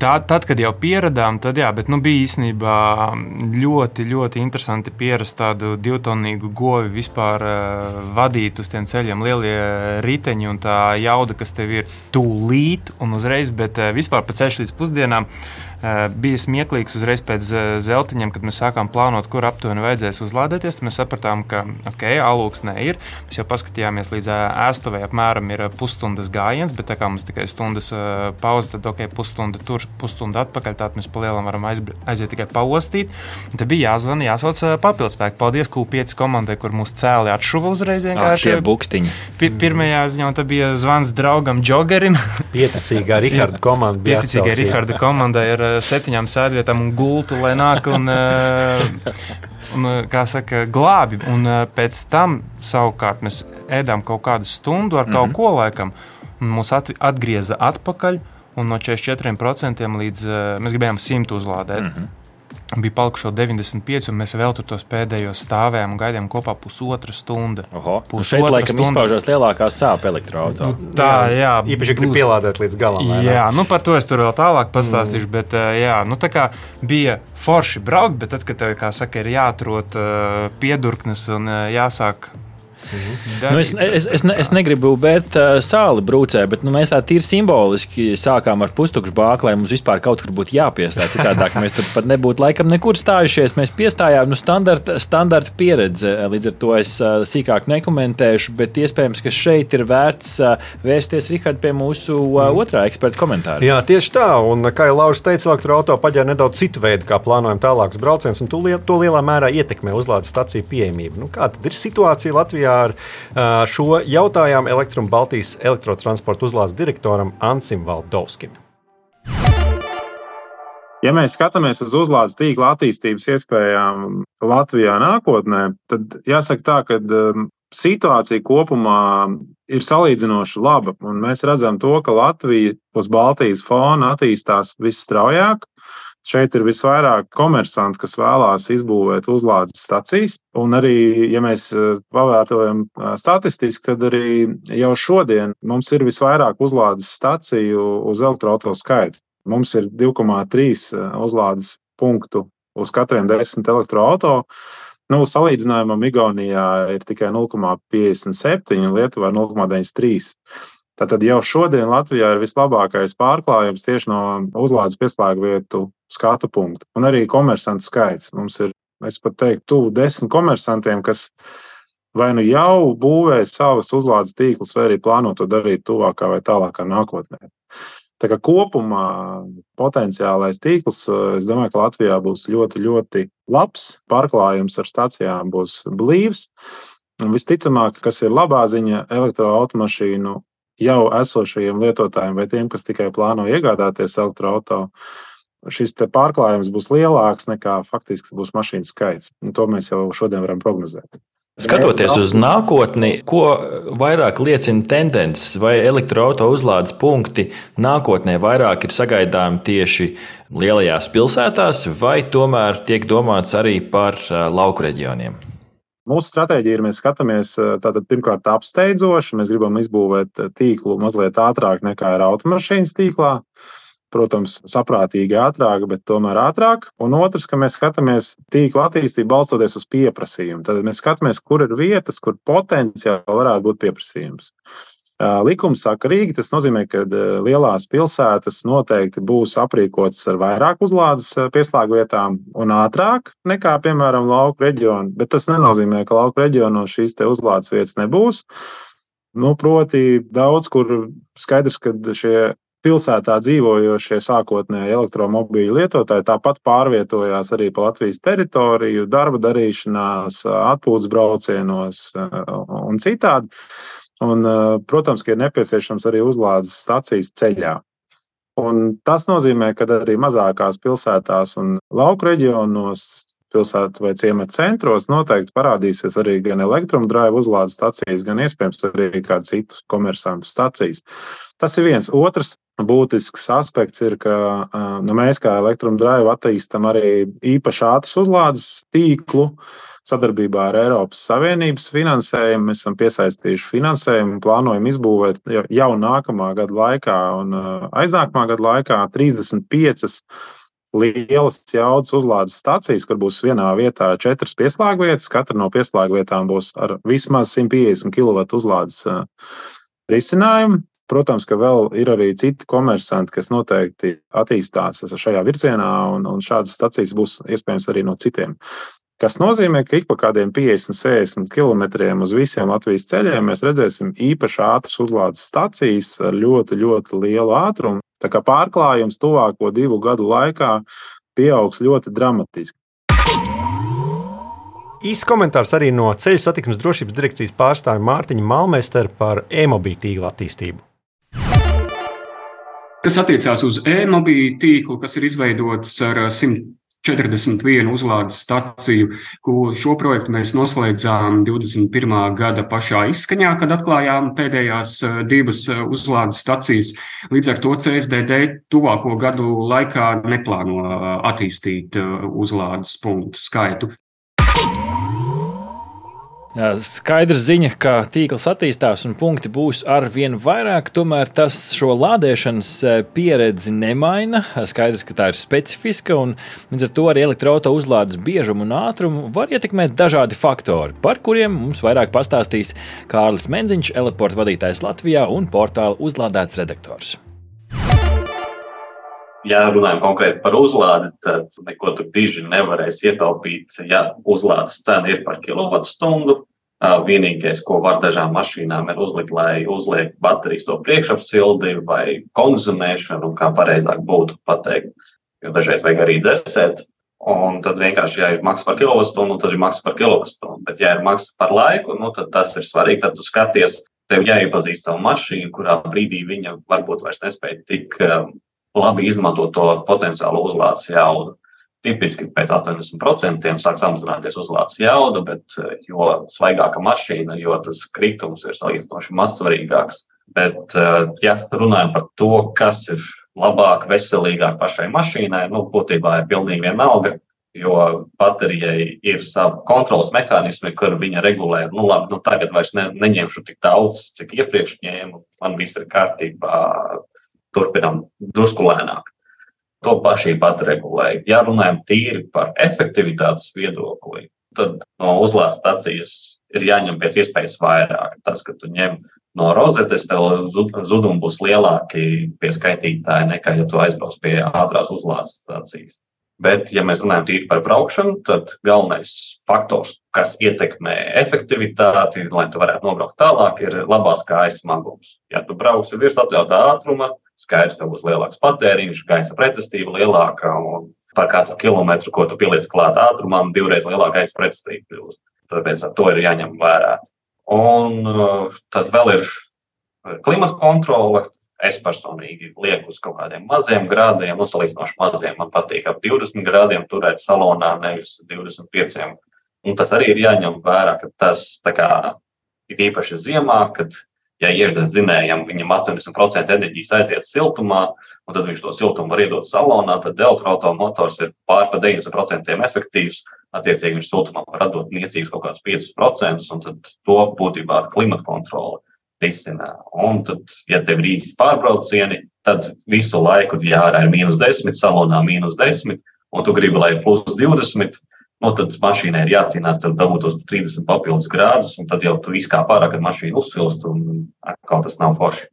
[0.00, 2.76] Tā, tad, kad jau pieradām, tad jā, bet nu, bija īstenībā
[3.52, 9.58] ļoti, ļoti interesanti pierast tādu divtonīgu govi vispār uh, vadīt uz tiem ceļiem, lielie
[10.06, 14.62] riteņi un tā jauda, kas tev ir tūlīt un uzreiz, bet uh, vispār pa ceļš
[14.62, 15.28] līdz pusdienām.
[15.28, 15.69] Uh,
[16.20, 20.76] bija smieklīgs uzreiz pēc eh, zeltiņiem, kad mēs sākām plānot, kur aptuveni vajadzēs uzlādēties.
[20.76, 22.98] Tad mēs sapratām, ka ok, alūksnē ir.
[23.28, 27.46] Mēs jau paskatījāmies līdz eh, ēstuvei, apmēram ir pusstundas gājiens, bet tā kā mums tikai
[27.50, 27.88] stundas
[28.40, 30.76] pauze, tad ok, pusstunda tur, pusstunda atpakaļ.
[30.76, 33.12] Tātad mēs palielam varam aiziet tikai paostīt.
[33.54, 35.38] Tad bija jāzvana, jāsauc papildspēku.
[35.40, 38.04] Paldies Q5 komandai, kur mūs cēlīja atšuva uzreiz.
[38.04, 39.16] Vienkārši ah, bukstiņi.
[39.40, 42.18] Pir pirmajā ziņā tā bija zvans draugam Džogerim.
[42.52, 44.04] Pieticīgā Riharda komanda.
[44.04, 48.84] Pieticīgā Riharda komanda ir septiņām sēdvietām un gultu, lai nāk un, eh,
[49.76, 51.20] un eh, kā saka, glābi.
[51.30, 55.36] Un eh, pēc tam savukārt mēs ēdām kaut kādu stundu ar kaut mm -hmm.
[55.36, 55.92] ko laikam,
[56.40, 58.20] un mūs atgrieza atpakaļ.
[58.56, 60.24] Un no 44% līdz
[60.60, 61.80] mēs gribējām 100 uzlādēt.
[61.80, 62.19] Mm -hmm
[62.78, 67.14] bija palikuši jau 95, un mēs vēl tur tos pēdējos stāvējām un gaidījām kopā pusotru
[67.14, 67.64] stundu.
[67.74, 68.90] Oho, nu šeit laikam stunda.
[68.92, 70.70] izpaužās lielākā sāpe elektroautorā.
[70.70, 71.54] Nu, tā, jā.
[71.74, 73.10] Īpaši grib pielādēt līdz galam.
[73.26, 75.34] Jā, nu par to es tur vēl tālāk pastāstīšu, mm.
[75.34, 76.46] bet jā, nu tā kā
[76.82, 81.64] bija forši braukt, bet tad, kad tev, kā saka, ir jāatrod uh, piedurknes un uh,
[81.74, 82.30] jāsāk.
[83.40, 87.24] Nu, es, es, es, es negribu būt uh, sāli brūcē, bet nu, mēs tā tīri
[87.24, 91.10] simboliski sākām ar pustukšu bāku, lai mums vispār kaut kur būtu jāpiestāj.
[91.14, 93.54] Citādāk mēs tur pat nebūtu laikam nekur stājušies.
[93.58, 96.12] Mēs piestājām nu, standarta, standarta pieredze.
[96.32, 101.30] Līdz ar to es uh, sīkāk nekomentēšu, bet iespējams, ka šeit ir vērts uh, vērsties
[101.34, 103.64] Rihard pie mūsu uh, otrā eksperta komentāra.
[103.64, 104.28] Jā, tieši tā.
[104.50, 108.50] Un, kā jau Lauris teica, elektroautorāta paģēra nedaudz citu veidu, kā plānojam tālākus braucienus, un
[108.50, 108.60] to,
[109.00, 111.22] lielā mērā ietekmē uzlādes staciju pieejamību.
[111.22, 112.69] Nu, kāda ir situācija Latvijā?
[112.70, 112.96] Ar
[113.70, 118.56] šo jautājumu Elektrum Baltijas elektrotransporta uzlādes direktoram Ansim Valdovskim.
[121.00, 126.98] Ja mēs skatāmies uz uzlādes tīkla attīstības iespējām Latvijā nākotnē, tad jāsaka tā, ka
[127.72, 129.30] situācija kopumā
[129.70, 130.92] ir salīdzinoši laba.
[131.00, 135.64] Mēs redzam, to, ka Latvija uz Baltijas fona attīstās visstraujāk.
[136.26, 140.36] Šeit ir visvairāk komersanti, kas vēlās izbūvēt uzlādes stacijas.
[140.60, 144.26] Un arī, ja mēs eh, pavērtojam eh, statistiski, tad arī
[144.76, 149.22] jau šodien mums ir visvairāk uzlādes staciju uz elektroautorāta skaitu.
[149.48, 152.44] Mums ir 2,3 eh, uzlādes punktu
[152.76, 154.44] uz katriem desmit elektroautoriem.
[155.10, 160.36] Nu, salīdzinājumam, Igaunijā ir tikai 0,57 un Lietuvā 0,93.
[161.00, 164.20] Tātad jau šodien Latvijā ir vislabākais pārklājums tieši no
[164.60, 166.84] uzlādes pieslēgu vietu skatu punkta.
[166.98, 168.34] Un arī komersantu skaits.
[168.36, 168.74] Mums ir,
[169.08, 171.30] es pat teiktu, tuvu desmit komersantiem, kas
[172.12, 176.84] vai nu jau būvē savas uzlādes tīklus, vai arī plāno to darīt tuvākā vai tālākā
[176.84, 177.48] nākotnē.
[178.20, 179.06] Tā kā kopumā
[179.80, 181.06] potenciālais tīkls,
[181.38, 183.86] es domāju, ka Latvijā būs ļoti, ļoti labs.
[184.12, 186.44] Pārklājums ar stācijām būs blīvs.
[187.24, 190.36] Un visticamāk, kas ir labā ziņa, elektroautomašīnu
[190.80, 195.28] jau esošajiem lietotājiem vai tiem, kas tikai plāno iegādāties elektroautomašīnu,
[195.68, 199.28] šis pārklājums būs lielāks nekā faktiski būs mašīnu skaits.
[199.44, 201.20] Un to mēs jau šodien varam prognozēt.
[201.60, 203.42] Skatoties uz nākotni, ko
[204.00, 210.08] vairāk liecina tendences, vai elektroautorāta uzlādes punkti nākotnē vairāk ir sagaidāmi tieši
[210.56, 215.36] lielajās pilsētās, vai tomēr tiek domāts arī par lauku reģioniem?
[216.10, 222.16] Mūsu stratēģija ir, mēs skatāmies tātad pirmkārt apsteidzoši, mēs gribam izbūvēt tīklu mazliet ātrāk nekā
[222.16, 223.36] ir automašīnas tīklā
[224.10, 226.88] protams, saprātīgi ātrāk, bet tomēr ātrāk.
[227.02, 230.64] Un otrs, ka mēs skatāmies tīkla attīstību balstoties uz pieprasījumu.
[230.66, 234.50] Tad mēs skatāmies, kur ir vietas, kur potenciāli varētu būt pieprasījums.
[235.20, 236.34] Likums saka, Rīga.
[236.38, 237.02] Tas nozīmē, ka
[237.44, 244.64] lielās pilsētas noteikti būs aprīkotas ar vairāk uzlādes pieslēgu vietām un ātrāk nekā, piemēram, lauku
[244.64, 245.12] reģionu.
[245.20, 248.46] Bet tas nenozīmē, ka lauku reģionos šīs uzlādes vietas nebūs.
[249.36, 252.52] Nu, proti, daudz kur skaidrs, ka šie
[252.84, 262.04] pilsētā dzīvojošie sākotnēji elektromobīļu lietotāji tāpat pārvietojās arī pa Latvijas teritoriju, darba darīšanās, atpūtas braucienos
[262.16, 263.52] un citādi.
[264.20, 264.44] Un,
[264.90, 267.78] protams, ka ir nepieciešams arī uzlādes stācijas ceļā.
[268.60, 273.06] Un tas nozīmē, ka arī mazākās pilsētās un lauku reģionos
[273.50, 279.50] pilsētu vai ciemata centros noteikti parādīsies arī gan elektromobīļu uzlādes stācijas, gan iespējams arī kādu
[279.50, 281.02] citu komersantu stācijas.
[281.60, 282.10] Tas ir viens.
[282.14, 284.34] Otrs būtisks aspekts ir, ka
[285.04, 287.14] nu, mēs kā elektromobīļu attīstām arī
[287.56, 289.50] īpaši ātras uzlādes tīklu.
[290.08, 295.42] Sadarbībā ar Eiropas Savienības finansējumu mēs esam piesaistījuši finansējumu un plānojam izbūvēt
[295.76, 297.52] jau nākamā gada laikā un
[297.90, 300.08] aiznākamā gada laikā 35
[300.96, 305.28] lielas jaudas uzlādes stācijas, kur būs vienā vietā četras pieslēgvietas.
[305.30, 309.04] Katra no pieslēgvietām būs ar vismaz 150 kW uzlādes
[310.10, 310.80] risinājumu.
[311.10, 316.76] Protams, ka vēl ir arī citi komersanti, kas noteikti attīstās šajā virzienā, un, un šādas
[316.78, 318.54] stacijas būs iespējams arī no citiem.
[319.20, 321.82] Tas nozīmē, ka ik pa kādiem 50, 60 km
[322.24, 328.00] uz visiem Latvijas ceļiem mēs redzēsim īpaši ātras uzlādes stacijas ar ļoti, ļoti lielu ātrumu.
[328.16, 330.78] Tā kā pārklājums tuvāko divu gadu laikā
[331.36, 332.78] pieaugs ļoti dramatiski.
[335.04, 340.86] Īsts komentārs arī no Ceļu satiksmes drošības direkcijas pārstāvja Mārtiņa Malmestera par e-mobīļu tīkla attīstību
[343.00, 346.20] kas attiecās uz e-mobīļu tīklu, kas ir izveidots ar
[347.06, 349.08] 141 uzlādes staciju,
[349.44, 352.16] ko šo projektu mēs noslēdzām 21.
[352.36, 354.98] gada pašā izskaņā, kad atklājām pēdējās
[355.30, 356.92] divas uzlādes stacijas.
[357.32, 358.40] Līdz ar to CSDD
[358.72, 360.84] tuvāko gadu laikā neplāno
[361.32, 363.92] attīstīt uzlādes punktu skaitu.
[366.50, 372.70] Skaidrs ziņa, ka tīkls attīstās un punkti būs ar vien vairāk, tomēr tas šo lādēšanas
[373.14, 374.42] pieredzi nemaina.
[374.72, 376.34] Skaidrs, ka tā ir specifiska un
[376.72, 381.54] līdz ar to arī elektroautorāta uzlādes biežumu un ātrumu var ietekmēt dažādi faktori, par kuriem
[381.54, 382.74] mums vairāk pastāstīs
[383.10, 387.20] Kārlis Menziņš, eleporta vadītājs Latvijā un portāla uzlādēts redaktors.
[389.48, 395.22] Ja runājam konkrēti par uzlādi, tad neko tur diži nevarēs ietaupīt, ja uzlādes cena ir
[395.24, 396.42] par kilovatstundu.
[396.80, 402.04] Vienīgais, ko var dažām mašīnām ir uzlikt, lai uzliek baterijas to priekšapsildi vai
[402.36, 404.94] konzumēšanu, kā pareizāk būtu pateikt,
[405.44, 406.84] jo dažreiz vajag arī dzēsēt.
[407.20, 410.64] Un tad vienkārši, ja ir maksa par kilovatstundu, tad ir maksa par kilovatstundu.
[410.64, 413.02] Bet, ja ir maksa par laiku, nu, tad tas ir svarīgi.
[413.04, 418.00] Tad tu skaties, tev jāiepazīst savu mašīnu, kurā brīdī viņa varbūt vairs nespēja tik
[418.78, 421.36] labi izmantot to potenciālo uzlādes jaudu.
[421.80, 425.56] Tipiski pēc 80% sāk samazināties uzlādes jauda, bet
[425.88, 430.04] jo svaigāka mašīna, jo tas kritums ir salīdzinoši mazsvarīgāks.
[430.30, 430.76] Bet,
[431.24, 433.00] ja runājam par to, kas ir
[433.38, 437.16] labāk, veselīgāk pašai mašīnai, nu, būtībā ir pilnīgi vienalga,
[437.56, 437.76] jo
[438.20, 443.42] baterijai ir savi kontrols mehānismi, kur viņa regulē, nu, labi, nu, tagad vairs ne, neņemšu
[443.46, 446.60] tik daudz, cik iepriekš ņēmu, man viss ir kārtībā,
[447.56, 449.08] turpinām drusku lēnāk.
[449.84, 451.22] to paši pat regulēja.
[451.26, 456.12] Ja runājam tīri par efektivitātes viedokli, tad no uzlādes stācijas
[456.54, 458.18] ir jāņem pēc iespējas vairāk.
[458.26, 458.98] Tas, ka tu ņem
[459.38, 462.04] no rozetes, tev zudumi būs lielāki
[462.40, 465.96] pie skaitītāja nekā, ja tu aizbrauc pie ātrās uzlādes stācijas.
[466.40, 469.10] Bet, ja mēs runājam tīri par braukšanu, tad galvenais
[469.48, 475.18] faktors, kas ietekmē efektivitāti, lai tu varētu nobraukt tālāk, ir labās kājas smagums.
[475.32, 480.90] Ja tu brauksi virs atļautā ātruma, skaidrs, tev būs lielāks patēriņš, gaisa pretestība lielāka un
[481.16, 485.20] par katru kilometru, ko tu pieliec klāt ātrumam, divreiz lielāka gaisa pretestība kļūst.
[485.50, 486.96] Tāpēc to ir jāņem vērā.
[487.50, 489.30] Un uh, tad vēl ir
[490.22, 491.24] klimata kontrole,
[491.60, 495.34] Es personīgi lieku uz kaut kādiem maziem grādiem, nu, salīdzinoši maziem.
[495.36, 499.10] Man patīk ap 20 grādiem turēt salonā, nevis 25.
[499.68, 501.90] Un tas arī ir jāņem vērā, ka tas kā,
[502.72, 503.92] ir īpaši ziemā, kad,
[504.40, 507.82] ja ierzes dzinējam, viņam 80% enerģijas aiziet siltumā,
[508.26, 513.22] un tad viņš to siltumu var iedot salonā, tad elektroautomotors ir pār pa 90% efektīvs.
[513.56, 518.80] Attiecīgi viņš siltumam var atdot niecīgus kaut kādus 5%, un tad to būtībā klimata kontrole
[519.20, 519.74] risina.
[519.92, 524.72] Un tad, ja tev ir īsi pārbraucieni, tad visu laiku, ja ārā ir mīnus 10,
[524.78, 525.98] salonā mīnus 10,
[526.30, 527.98] un tu gribi, lai ir plus 20,
[528.40, 532.34] nu, tad mašīnai ir jācīnās, tad dabūt tos 30 papildus grādus, un tad jau tu
[532.36, 535.50] izkāp ārā, kad mašīna uzsilst, un atkal tas nav forši.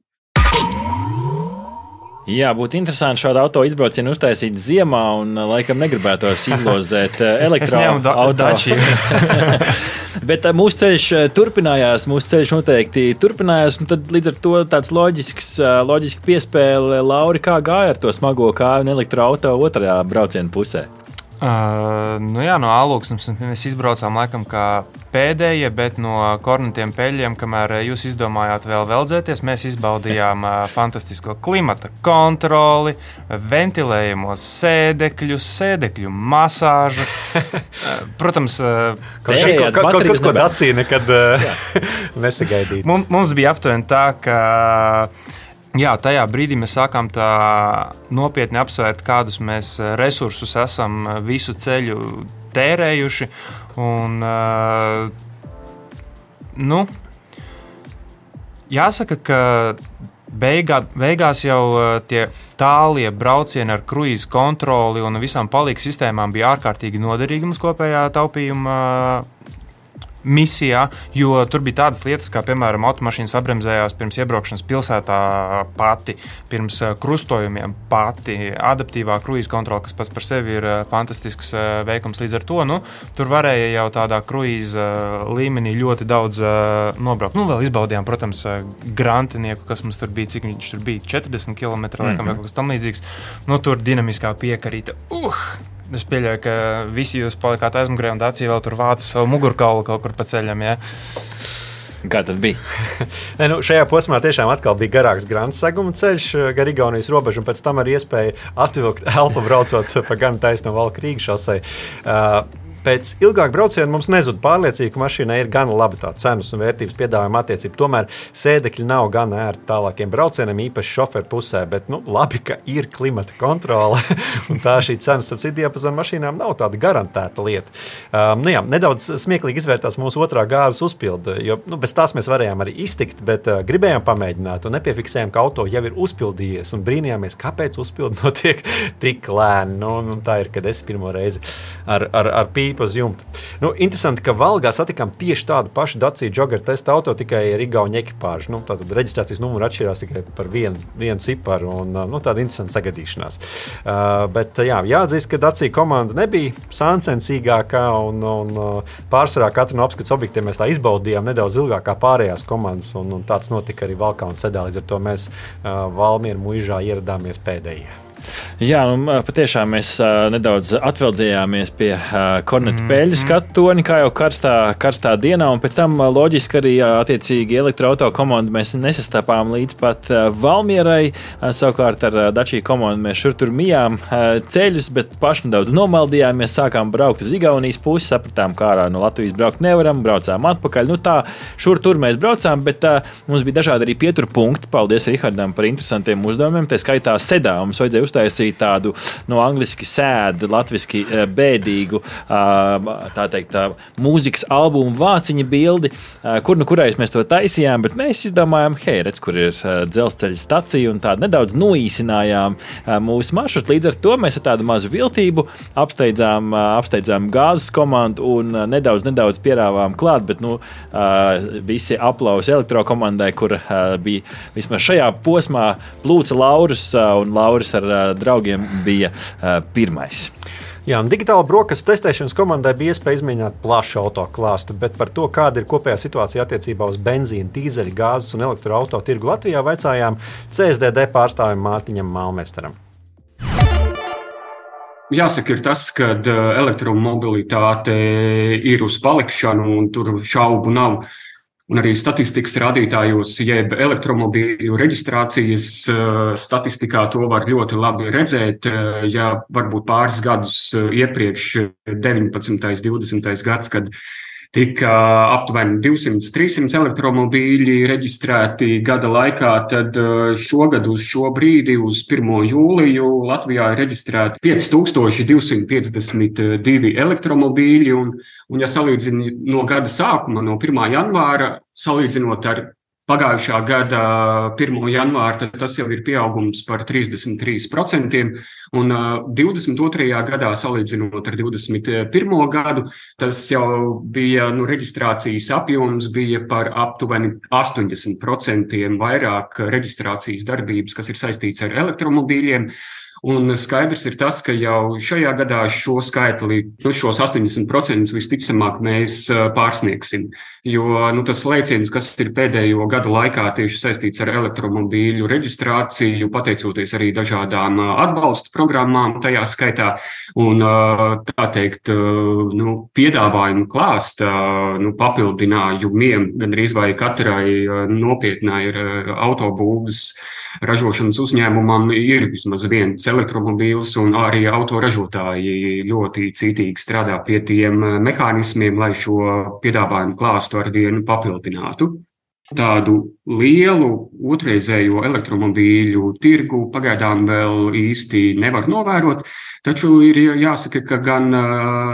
[2.27, 8.75] Jā, būtu interesanti šādu auto izbraucienu uztaisīt ziemā, un laikam negribētos izlozēt elektroautorātu.
[10.27, 13.79] Bet uh, mūsu ceļš uh, turpinājās, mūsu ceļš noteikti turpinājās.
[13.87, 18.49] Tad līdz ar to tāds loģisks, uh, loģiski piespēle Lauri, kā gāja ar to smago
[18.57, 20.87] kāju un elektroautorātu otrajā brauciena pusē.
[21.37, 27.75] Uh, nu jā, no Alūksnes mēs izbraucām laikam kā pēdējie, bet no kornetiem peļiem, kamēr
[27.85, 32.95] jūs izdomājāt vēl veldzēties, mēs izbaudījām uh, fantastisko klimata kontroli,
[33.29, 37.05] ventilējamos sēdekļus, sēdekļu masāžu.
[38.17, 41.49] Protams, uh, kaut kas, ko, kaut kas, ko Dacija nekad uh,
[42.25, 42.81] nesagaidīja.
[42.89, 44.41] Mums, mums bija aptuveni tā, ka
[45.75, 47.09] Jā, tajā brīdī mēs sākām
[48.15, 51.99] nopietni apsvērt, kādus mēs eh, resursus esam eh, visu ceļu
[52.55, 53.27] tērējuši.
[53.77, 55.11] Un, uh,
[56.57, 56.79] nu,
[58.73, 59.41] jāsaka, ka
[60.33, 61.61] beigā, beigās jau
[62.09, 62.23] tie
[62.57, 68.79] tālie braucieni ar kruīzu kontroli un visām palīgu sistēmām bija ārkārtīgi noderīgi mums kopējā taupījuma
[70.27, 75.19] misijā, jo tur bija tādas lietas, kā piemēram automašīnas apbremzējās pirms iebraukšanas pilsētā
[75.77, 76.17] pati,
[76.51, 81.69] pirms eh, krustojumiem pati, adaptīvā kruīza kontrole, kas pats par sevi ir eh, fantastisks eh,
[81.87, 82.21] veikums.
[82.23, 82.79] Līdz ar to nu,
[83.17, 84.87] tur varēja jau tādā kruīza
[85.27, 86.41] līmenī ļoti daudz
[87.03, 87.37] nobraukt.
[87.37, 88.43] Nu, vēl izbaudījām, protams,
[88.97, 92.25] grantinieku, kas mums tur bija, cik viņš tur bija 40 km mm -hmm.
[92.25, 93.03] vai kaut kas tamlīdzīgs.
[93.47, 94.97] Nu, tur dinamiskā piekarīta.
[95.13, 95.76] Uh!
[95.95, 96.53] Es pieļauju, ka
[96.91, 100.65] visi jūs palikāt aizmugurē un Dācija vēl tur vāca savu mugurkaulu kaut kur pa ceļam.
[100.65, 100.75] Ja?
[102.11, 102.59] Kā tas bija?
[103.39, 107.63] ne, nu, šajā posmā tiešām bija garāks grāmatas seguma ceļš gar Igaunijas robežu, un pēc
[107.63, 108.35] tam arī iespēja
[108.67, 111.61] atvilkt elpu braucot pa gan taisno valku Rīgas šosei.
[112.03, 112.43] Uh,
[112.85, 116.97] pēc ilgāka brauciena mums nezūd pārliecība, ka mašīnai ir gan laba tā cenas un vērtības
[116.99, 117.77] piedāvājuma attiecība.
[117.79, 122.89] Tomēr sēdekļi nav gan ērti tālākiem braucieniem, īpaši šoferu pusē, bet nu, labi, ka ir
[122.93, 124.01] klimata kontrole.
[124.65, 127.73] tā šī cenas ap citu diapazonu mašīnām nav tāda garantēta lieta.
[128.11, 132.29] Um, nu jā, nedaudz smieklīgi izvērtās mūsu otrā gāzes uzpilde, jo nu, bez tās mēs
[132.31, 136.85] varējām arī iztikt, bet uh, gribējām pamēģināt un nepiefiksējām, ka auto jau ir uzpildījies un
[136.87, 138.63] brīnījāmies, kāpēc uzpildi notiek
[139.01, 139.79] tik lēni.
[139.81, 141.41] Nu, nu, tā ir, kad es pirmo reizi
[141.89, 143.25] ar, ar, ar pīpu pa jumta.
[143.63, 147.99] Nu, interesanti, ka Valgā satikām tieši tādu pašu Daciju joggeru testa auto, tikai ar Igaunu
[147.99, 148.53] ekipāžu.
[148.53, 153.39] Nu, tātad reģistrācijas numuru atšķirās tikai par vienu, vienu ciparu un nu, tāda interesanta sagadīšanās.
[153.81, 159.87] Uh, bet jā, jāatzīst, ka Dacija komanda nebija sāncensīgākā un, un uh, pārsvarā katru no
[159.87, 162.93] apskates objektiem mēs tā izbaudījām nedaudz ilgāk kā pārējās komandas.
[162.99, 164.67] Un, un tāds notika arī Valkā un Sedā.
[164.67, 168.06] Līdz ar to mēs uh, Valmieru muižā ieradāmies pēdējie.
[168.63, 172.89] Jā, nu, patiešām mēs uh, nedaudz atveldzējāmies pie uh, kornetu mm.
[172.89, 176.95] peļu skatu toni, kā jau karstā, karstā dienā, un pēc tam uh, loģiski arī uh,
[177.03, 181.11] attiecīgi elektroautorāta komandu mēs nesastāpām līdz pat uh, Valmierai.
[181.11, 185.73] Uh, savukārt ar uh, Dačiju komandu mēs šur tur mijām uh, ceļus, bet paši nedaudz
[185.75, 190.89] nomaldījāmies, sākām braukt uz Igaunijas pusi, sapratām, kā ārā no Latvijas braukt nevaram, braucām atpakaļ.
[190.89, 191.19] Nu tā,
[191.61, 194.71] šur tur mēs braucām, bet uh, mums bija dažādi arī pieturpunkti.
[194.73, 198.93] Paldies Rihardam par interesantiem uzdevumiem, tā skaitā sedā mums vajadzēja uztaisīt tādu
[199.29, 203.55] no angliski sēdu, latviešu bēdīgu, tā teikt,
[204.01, 205.91] mūzikas albumu vāciņa bildi,
[206.45, 210.91] kur nu kurais mēs to taisījām, bet mēs izdomājām, hei, redz, kur ir dzelzceļa stacija
[210.91, 212.57] un tādu nedaudz noīsinājām
[213.05, 213.73] mūsu maršrutu.
[213.75, 215.45] Līdz ar to mēs ar tādu mazu viltību
[215.77, 220.57] apsteidzām, apsteidzām gāzes komandu un nedaudz, nedaudz pierāvām klāt, bet nu,
[221.67, 223.57] visi aplausi elektrokomandai, kur
[224.03, 224.25] bija
[224.55, 225.67] vismaz šajā posmā
[226.03, 229.11] plūca Lauris, un Lauris ar draugiem bija
[229.73, 230.29] pirmais.
[230.87, 235.59] Jā, digitāla brokastu testēšanas komandai bija iespēja izmēģināt plašu auto klāstu, bet par to, kāda
[235.59, 240.15] ir kopējā situācija attiecībā uz benzīna, dīzeļa, gāzes un elektroautorāta tirgu Latvijā, vaicājām
[240.47, 242.77] CSDD pārstāvim Mārtiņam Malmesteram.
[245.07, 246.13] Jāsaka, ir tas, ka
[246.59, 247.93] elektromobilitāte
[248.71, 251.01] ir uz palikšanu, un tur šaubu nav.
[251.67, 255.65] Un arī statistikas rādītājos, jeb elektromobīļu reģistrācijas
[256.39, 258.69] statistikā, to var ļoti labi redzēt.
[259.11, 261.49] Ja varbūt pāris gadus iepriekš,
[261.91, 262.55] 19.
[262.55, 263.27] un 20.
[263.43, 263.91] gads, kad
[264.55, 264.91] tika
[265.35, 270.05] aptuveni 200-300 elektromobīļi reģistrēti gada laikā, tad uh,
[270.39, 272.49] šogad uz šo brīdi, uz 1.
[272.51, 277.91] jūliju, Latvijā ir reģistrēti 5252 elektromobīļi.
[277.97, 278.07] Un,
[278.47, 280.91] un ja salīdzina no gada sākuma, no 1.
[280.93, 282.57] janvāra, salīdzinot ar
[283.07, 284.01] pagājušā gada
[284.59, 284.77] 1.
[284.91, 288.23] janvāra, tas jau ir pieaugums par 33%.
[288.75, 288.91] Un
[289.37, 290.09] 22.
[290.27, 292.35] gadā, salīdzinot ar 21.
[292.51, 292.83] gadu,
[293.19, 301.21] tas jau bija nu, reģistrācijas apjoms bija par aptuveni 80% vairāk reģistrācijas darbības, kas ir
[301.23, 302.71] saistīts ar elektromobīļiem.
[303.27, 309.25] Un skaidrs ir tas, ka jau šajā gadā šo skaitli, nu, šos 80% visticamāk mēs
[309.57, 310.29] pārsniegsim.
[310.63, 316.95] Jo nu, tas lēciens, kas ir pēdējo gadu laikā tieši saistīts ar elektromobīļu reģistrāciju, pateicoties
[316.95, 319.89] arī dažādām atbalsta programmām, tajā skaitā,
[320.39, 320.63] un
[321.27, 324.31] tā teikt, nu, piedāvājumu klāsta
[324.79, 328.63] nu, papildinājumiem, gandrīz vai katrai nopietnai
[329.17, 330.13] autobūvas
[330.63, 338.77] ražošanas uzņēmumam ir vismaz viens elektromobīls, un arī autoražotāji ļoti cītīgi strādā pie tiem mehānismiem,
[338.79, 339.19] lai šo
[339.63, 341.91] piedāvājumu klāstu ar vienu papildinātu.
[342.47, 342.93] Tādu
[343.27, 343.89] lielu
[344.31, 349.25] otrreizējo elektromobīļu tirgu pagaidām vēl īsti nevar novērot,
[349.67, 351.27] taču ir jāsaka, ka gan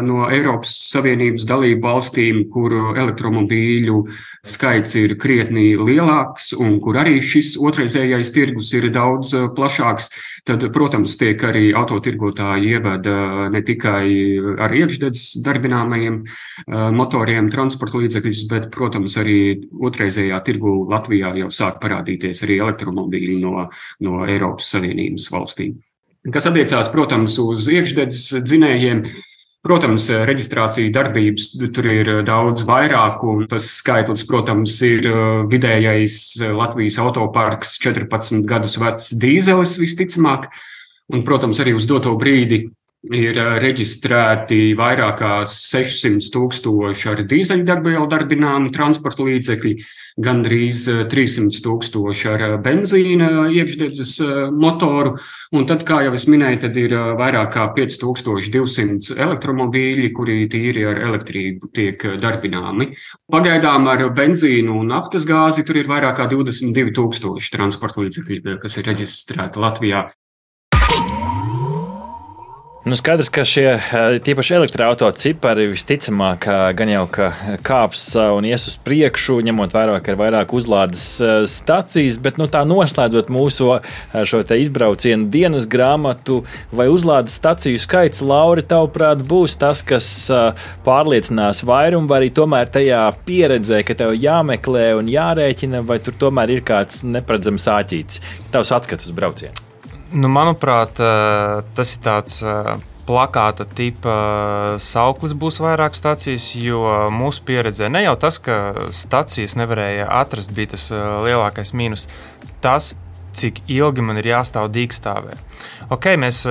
[0.05, 4.03] no Eiropas Savienības dalību valstīm, kur elektromobīļu
[4.45, 10.11] skaits ir krietni lielāks un kur arī šis otrreizējais tirgus ir daudz plašāks,
[10.45, 14.05] tad, protams, tiek arī autotirgotāji ievada ne tikai
[14.61, 16.21] ar iekšdedzes darbināmajiem
[16.93, 19.39] motoriem transporta līdzekļus, bet, protams, arī
[19.81, 23.67] otrreizējā tirgu Latvijā jau sāk parādīties arī elektromobīļi no,
[24.05, 25.77] no Eiropas Savienības valstīm.
[26.33, 29.05] Kas attiecās, protams, uz iekšdedzes dzinējiem,
[29.63, 35.07] Protams, reģistrācija darbības tur ir daudz vairāk, un tas skaitlis, protams, ir
[35.47, 36.17] vidējais
[36.51, 40.49] Latvijas autoparks 14 gadus vecs dīzelis visticamāk.
[41.15, 42.65] Un, protams, arī uz doto brīdi
[43.11, 49.73] ir reģistrēti vairāk kā 600 tūkstoši ar dīzeļdegvielu darbināmu transporta līdzekļi,
[50.23, 54.13] gandrīz 300 tūkstoši ar benzīna iekšdedzes
[54.55, 55.17] motoru.
[55.53, 61.03] Un tad, kā jau es minēju, tad ir vairāk kā 5200 elektromobīļi, kuri tīri ar
[61.09, 62.93] elektrību tiek darbināmi.
[63.33, 68.79] Pagaidām ar benzīnu un naftas gāzi tur ir vairāk kā 22 tūkstoši transporta līdzekļi, kas
[68.79, 70.07] ir reģistrēti Latvijā.
[72.83, 78.43] Nu, skaidrs, ka šie eh, tīpaši elektroautorāta cipari visticamāk eh, gan jau kāps eh, un
[78.43, 81.05] ies uz priekšu, ņemot vērā, ka ir vairāk uzlādes
[81.47, 83.71] stacijas, bet nu, tā noslēdzot mūsu
[84.59, 86.41] izbraucienu dienas grāmatu,
[86.75, 90.11] vai uzlādes staciju skaits, Lauri, tavuprāt, būs tas, kas
[90.83, 96.59] pārliecinās vairumu, vai arī tomēr tajā pieredzē, ka tev jāmeklē un jārēķina, vai tur tomēr
[96.59, 99.71] ir kāds neparedzams āķītis, tavs atskats uz braucienu?
[100.13, 100.99] Nu, manuprāt,
[101.73, 102.35] tas ir tāds
[103.07, 104.15] plakāta tipa
[104.79, 110.75] sauklis būs vairāk stācijas, jo mūsu pieredzē ne jau tas, ka stācijas nevarēja atrast, bija
[110.75, 112.05] tas lielākais mīnus.
[112.63, 112.93] Tas,
[113.33, 115.35] cik ilgi man ir jāstāv dīkstāvē.
[115.91, 116.43] Ok, mēs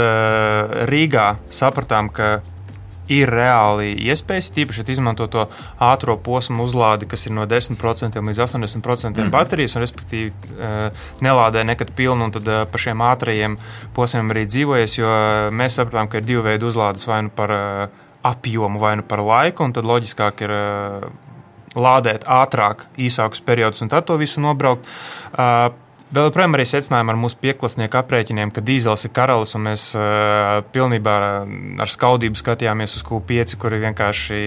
[0.91, 2.41] Rīgā sapratām, ka
[3.11, 5.47] ir reāli iespējas, tīpaši izmantot to
[5.83, 9.33] ātrā posmu uzlādi, kas ir no 10% līdz 80% mm.
[9.33, 13.59] baterijas, un respektīvi eh, nelādē nekad pilnu, un tad eh, pa šiem ātrajiem
[13.97, 15.13] posmiem arī dzīvojas, jo
[15.55, 19.25] mēs sapratām, ka ir divi veidi uzlādes vai nu par eh, apjomu, vai nu par
[19.27, 20.57] laiku, un tad loģiskāk ir
[21.73, 24.87] lādēt ātrāk, īsākus periodus un tad to visu nobraukt.
[26.13, 30.59] Vēl joprojām arī secinājām ar mūsu pieklasnieku aprēķiniem, ka dīzels ir karalis, un mēs uh,
[30.75, 31.15] pilnībā
[31.81, 34.41] ar skaudību skatījāmies uz Q5, kur ir vienkārši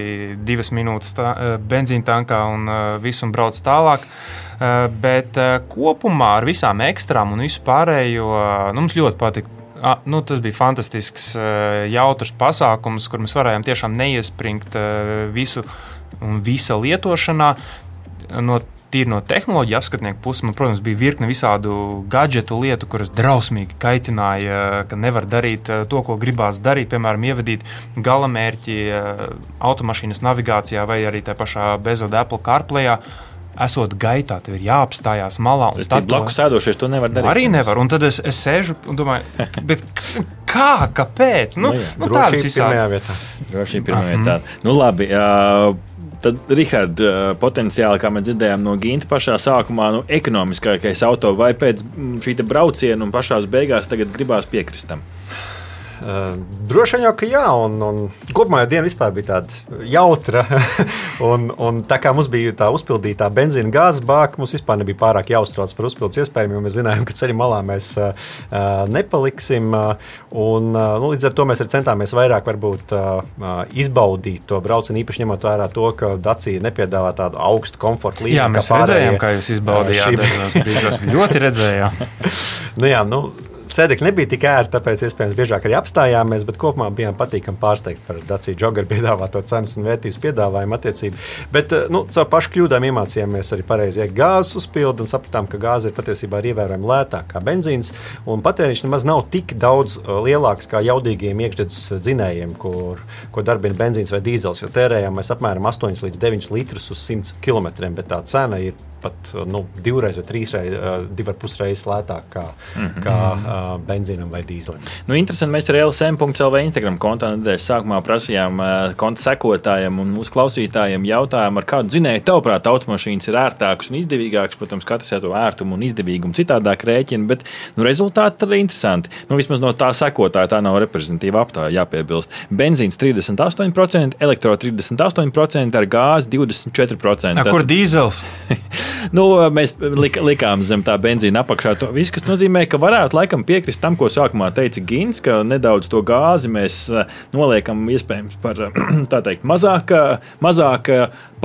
[0.45, 4.05] divas minūtes tā, uh, benzīna tankā un uh, visu un brauc tālāk.
[4.05, 9.49] Uh, bet uh, kopumā ar visām ekstrām un visu pārējo uh, nu, mums ļoti patika.
[9.81, 11.33] Ah, nu, tas bija fantastisks,
[11.91, 14.77] jautrs pasākums, kur mēs varējām tiešām neiespringt
[15.35, 15.65] visu
[16.23, 17.49] un visa lietošanā.
[18.33, 18.59] No
[18.95, 21.75] tīri no tehnoloģija apskatnieku puses, man, protams, bija virkne visādu
[22.11, 26.91] gadgetu lietu, kuras drausmīgi kaitināja, ka nevar darīt eh, to, ko gribās darīt.
[26.93, 27.65] Piemēram, ievadīt
[27.95, 29.23] galamērķi eh,
[29.59, 32.97] automašīnas navigācijā vai arī tajā pašā bezoda Apple CarPlay.
[33.55, 35.69] Esot gaitā, tev ir jāapstājās malā.
[35.87, 37.29] Tad blakus sēdošies, to nevar darīt.
[37.31, 37.79] Arī nevar.
[37.79, 39.45] Un tad es, es sēžu un domāju,
[40.51, 41.55] kā, kāpēc?
[41.63, 43.15] Nu, nu, nu, tā ir pirmajā vietā.
[43.53, 44.35] Droši vien pirmajā vietā.
[44.67, 45.07] Nu, labi.
[45.07, 45.94] Uh,
[46.25, 47.01] Tad, Rihard,
[47.37, 51.83] potenciāli, kā mēs dzirdējām no Ginta pašā sākumā, nu, ekonomiskākais auto vai pēc
[52.25, 55.03] šī brauciena un pašās beigās tagad gribās piekrist tam?
[55.05, 55.24] Uh,
[56.69, 57.99] droši vien jau, ka jā, un, un
[58.35, 60.43] kopumā jau diena bija tāda jautra.
[61.31, 65.31] un, un tā kā mums bija tā uzpildītā benzīna gāzes bāka, mums vispār nebija pārāk
[65.33, 68.27] jāuztrauc par uzpildes iespējām, jo mēs zinājām, ka ceļa malā mēs uh,
[68.91, 69.73] nepaliksim.
[69.73, 75.23] Un, uh, nu, līdz ar to mēs centāmies vairāk varbūt, uh, izbaudīt to braucienu, īpaši
[75.23, 78.41] ņemot vērā to, ka Dacija nepiedāvā tādu augstu komforta līmeni.
[78.41, 80.23] Jā, mēs redzējām, kā jūs izbaudījāt.
[80.53, 81.11] Šī...
[81.15, 82.05] ļoti redzējām.
[82.79, 83.21] nu, jā, nu,
[83.71, 88.19] sēdekļi nebija tik ērti, tāpēc iespējams biežāk arī apstājāmies, bet kopumā bijām patīkami pārsteigti par
[88.27, 91.21] Dāciju Džogaru piedāvāto cenas un vērtības piedāvājumu attiecību.
[91.53, 95.91] Bet eh, nu, caur pašu kļūdām iemācījāmies arī pareizi gāzes uzpildi un sapratām, ka gāze
[95.91, 97.91] ir patiesībā ievērojami lētāka kā benzīns,
[98.29, 103.01] un patēriņš nemaz nav tik daudz eh, lielāks kā jaudīgiem iekšzemes dzinējiem, kur,
[103.35, 107.39] ko darbina benzīns vai dīzels, jo tērējam mēs apmēram 8 līdz 9 litrus uz 100
[107.45, 110.75] km, bet tā cena ir pat nu, divreiz vai trīsreiz,
[111.17, 113.03] divas pusreizes lētāk kā, mm -hmm.
[113.05, 113.17] kā
[113.55, 114.83] uh, benzīnam vai dīzelim.
[115.07, 120.33] Nu, interesanti, mēs ar LSM.CLV Instagram kontā nedēļas sākumā prasījām uh, konta sekotājiem un mūsu
[120.35, 124.59] klausītājiem jautājumu, ar kādu dzinēju tavuprāt automašīnas ir ērtākas un izdevīgākas.
[124.59, 127.45] Protams, katrs jau to ērtumu un izdevīgumu citādāk rēķina, bet
[127.77, 129.11] nu, rezultāti ir interesanti.
[129.29, 132.33] Nu, vismaz no tā sekotāja tā nav reprezentatīva aptāja, jāpiebilst.
[132.49, 137.41] Benzīns 38%, elektro 38%, ar gāzi 24%.
[137.41, 138.21] A, kur dīzels?
[139.17, 143.44] nu, mēs lik, likām zem tā benzīna apakšā to visu, kas nozīmē, ka varētu laikam
[143.47, 148.59] piekrist tam, ko sākumā teica Gins, ka nedaudz to gāzi mēs eh, noliekam iespējams par
[149.11, 149.93] tā teikt mazāk,
[150.43, 150.91] mazāk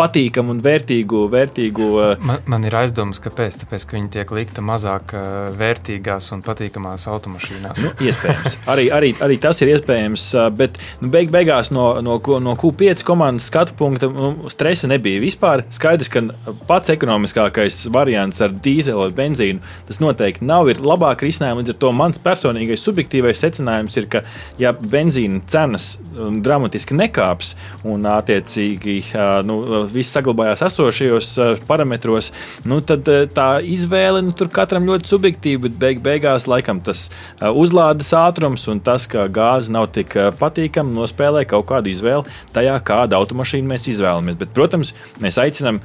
[0.01, 1.25] patīkamu un vērtīgu.
[1.33, 3.61] vērtīgu eh, man, man ir aizdomas, kāpēc.
[3.63, 5.29] Tāpēc, ka viņi tiek likta mazāk eh,
[5.61, 7.83] vērtīgās un patīkamās automašīnās.
[7.85, 8.57] Nu, iespējams.
[8.73, 10.27] arī, arī, arī tas ir iespējams,
[10.57, 15.65] bet nu, beig, beigās no, no, no Q5 komandas skatu punkta nu, stresa nebija vispār.
[15.75, 16.25] Skaidrs, ka
[16.69, 21.61] pats ekonomiskākais variants ar dīzeli vai benzīnu tas noteikti nav labāk risinājums.
[21.61, 24.25] Līdz ar to mans personīgais subjektīvais secinājums ir, ka
[24.61, 27.55] ja benzīna cenas um, dramatiski nekāps
[27.89, 29.01] un attiecīgi
[29.47, 29.61] nu,
[29.95, 31.31] viss saglabājās esošajos
[31.69, 32.31] parametros,
[32.69, 37.09] nu, tad tā izvēle nu, tur katram ļoti subjektīva, bet beig beigās laikam tas
[37.41, 43.19] uzlādes ātrums un tas, ka gāze nav tik patīkama, nospēlē kaut kādu izvēli tajā, kādu
[43.21, 44.39] automašīnu mēs izvēlamies.
[44.41, 45.81] Bet, protams, mēs aicinām,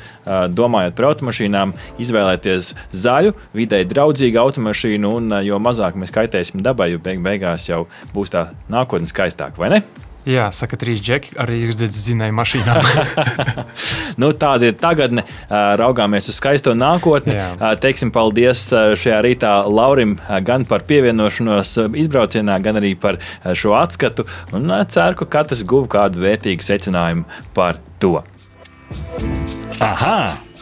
[0.56, 2.74] domājot par automašīnām, izvēlēties
[3.06, 7.86] zaļu, videi draudzīgu automašīnu, un jo mazāk mēs kaitēsim dabai, jo beig beigās jau
[8.16, 9.86] būs tā nākotne skaistāka, vai ne?
[10.26, 12.76] Jā, saka, trīs džeki arī iekšzemes zinēja mašīnā.
[14.22, 15.26] nu, tāda ir tagadne.
[15.82, 17.36] Raugāmies uz skaisto nākotni.
[17.38, 17.74] Jā.
[17.82, 20.18] Teiksim paldies šajā rītā Laurim
[20.48, 23.20] gan par pievienošanos izbraucienā, gan arī par
[23.54, 24.26] šo atskatu.
[24.56, 28.18] Un ceru, ka katrs guva kādu vērtīgu secinājumu par to.
[29.84, 30.45] Aha!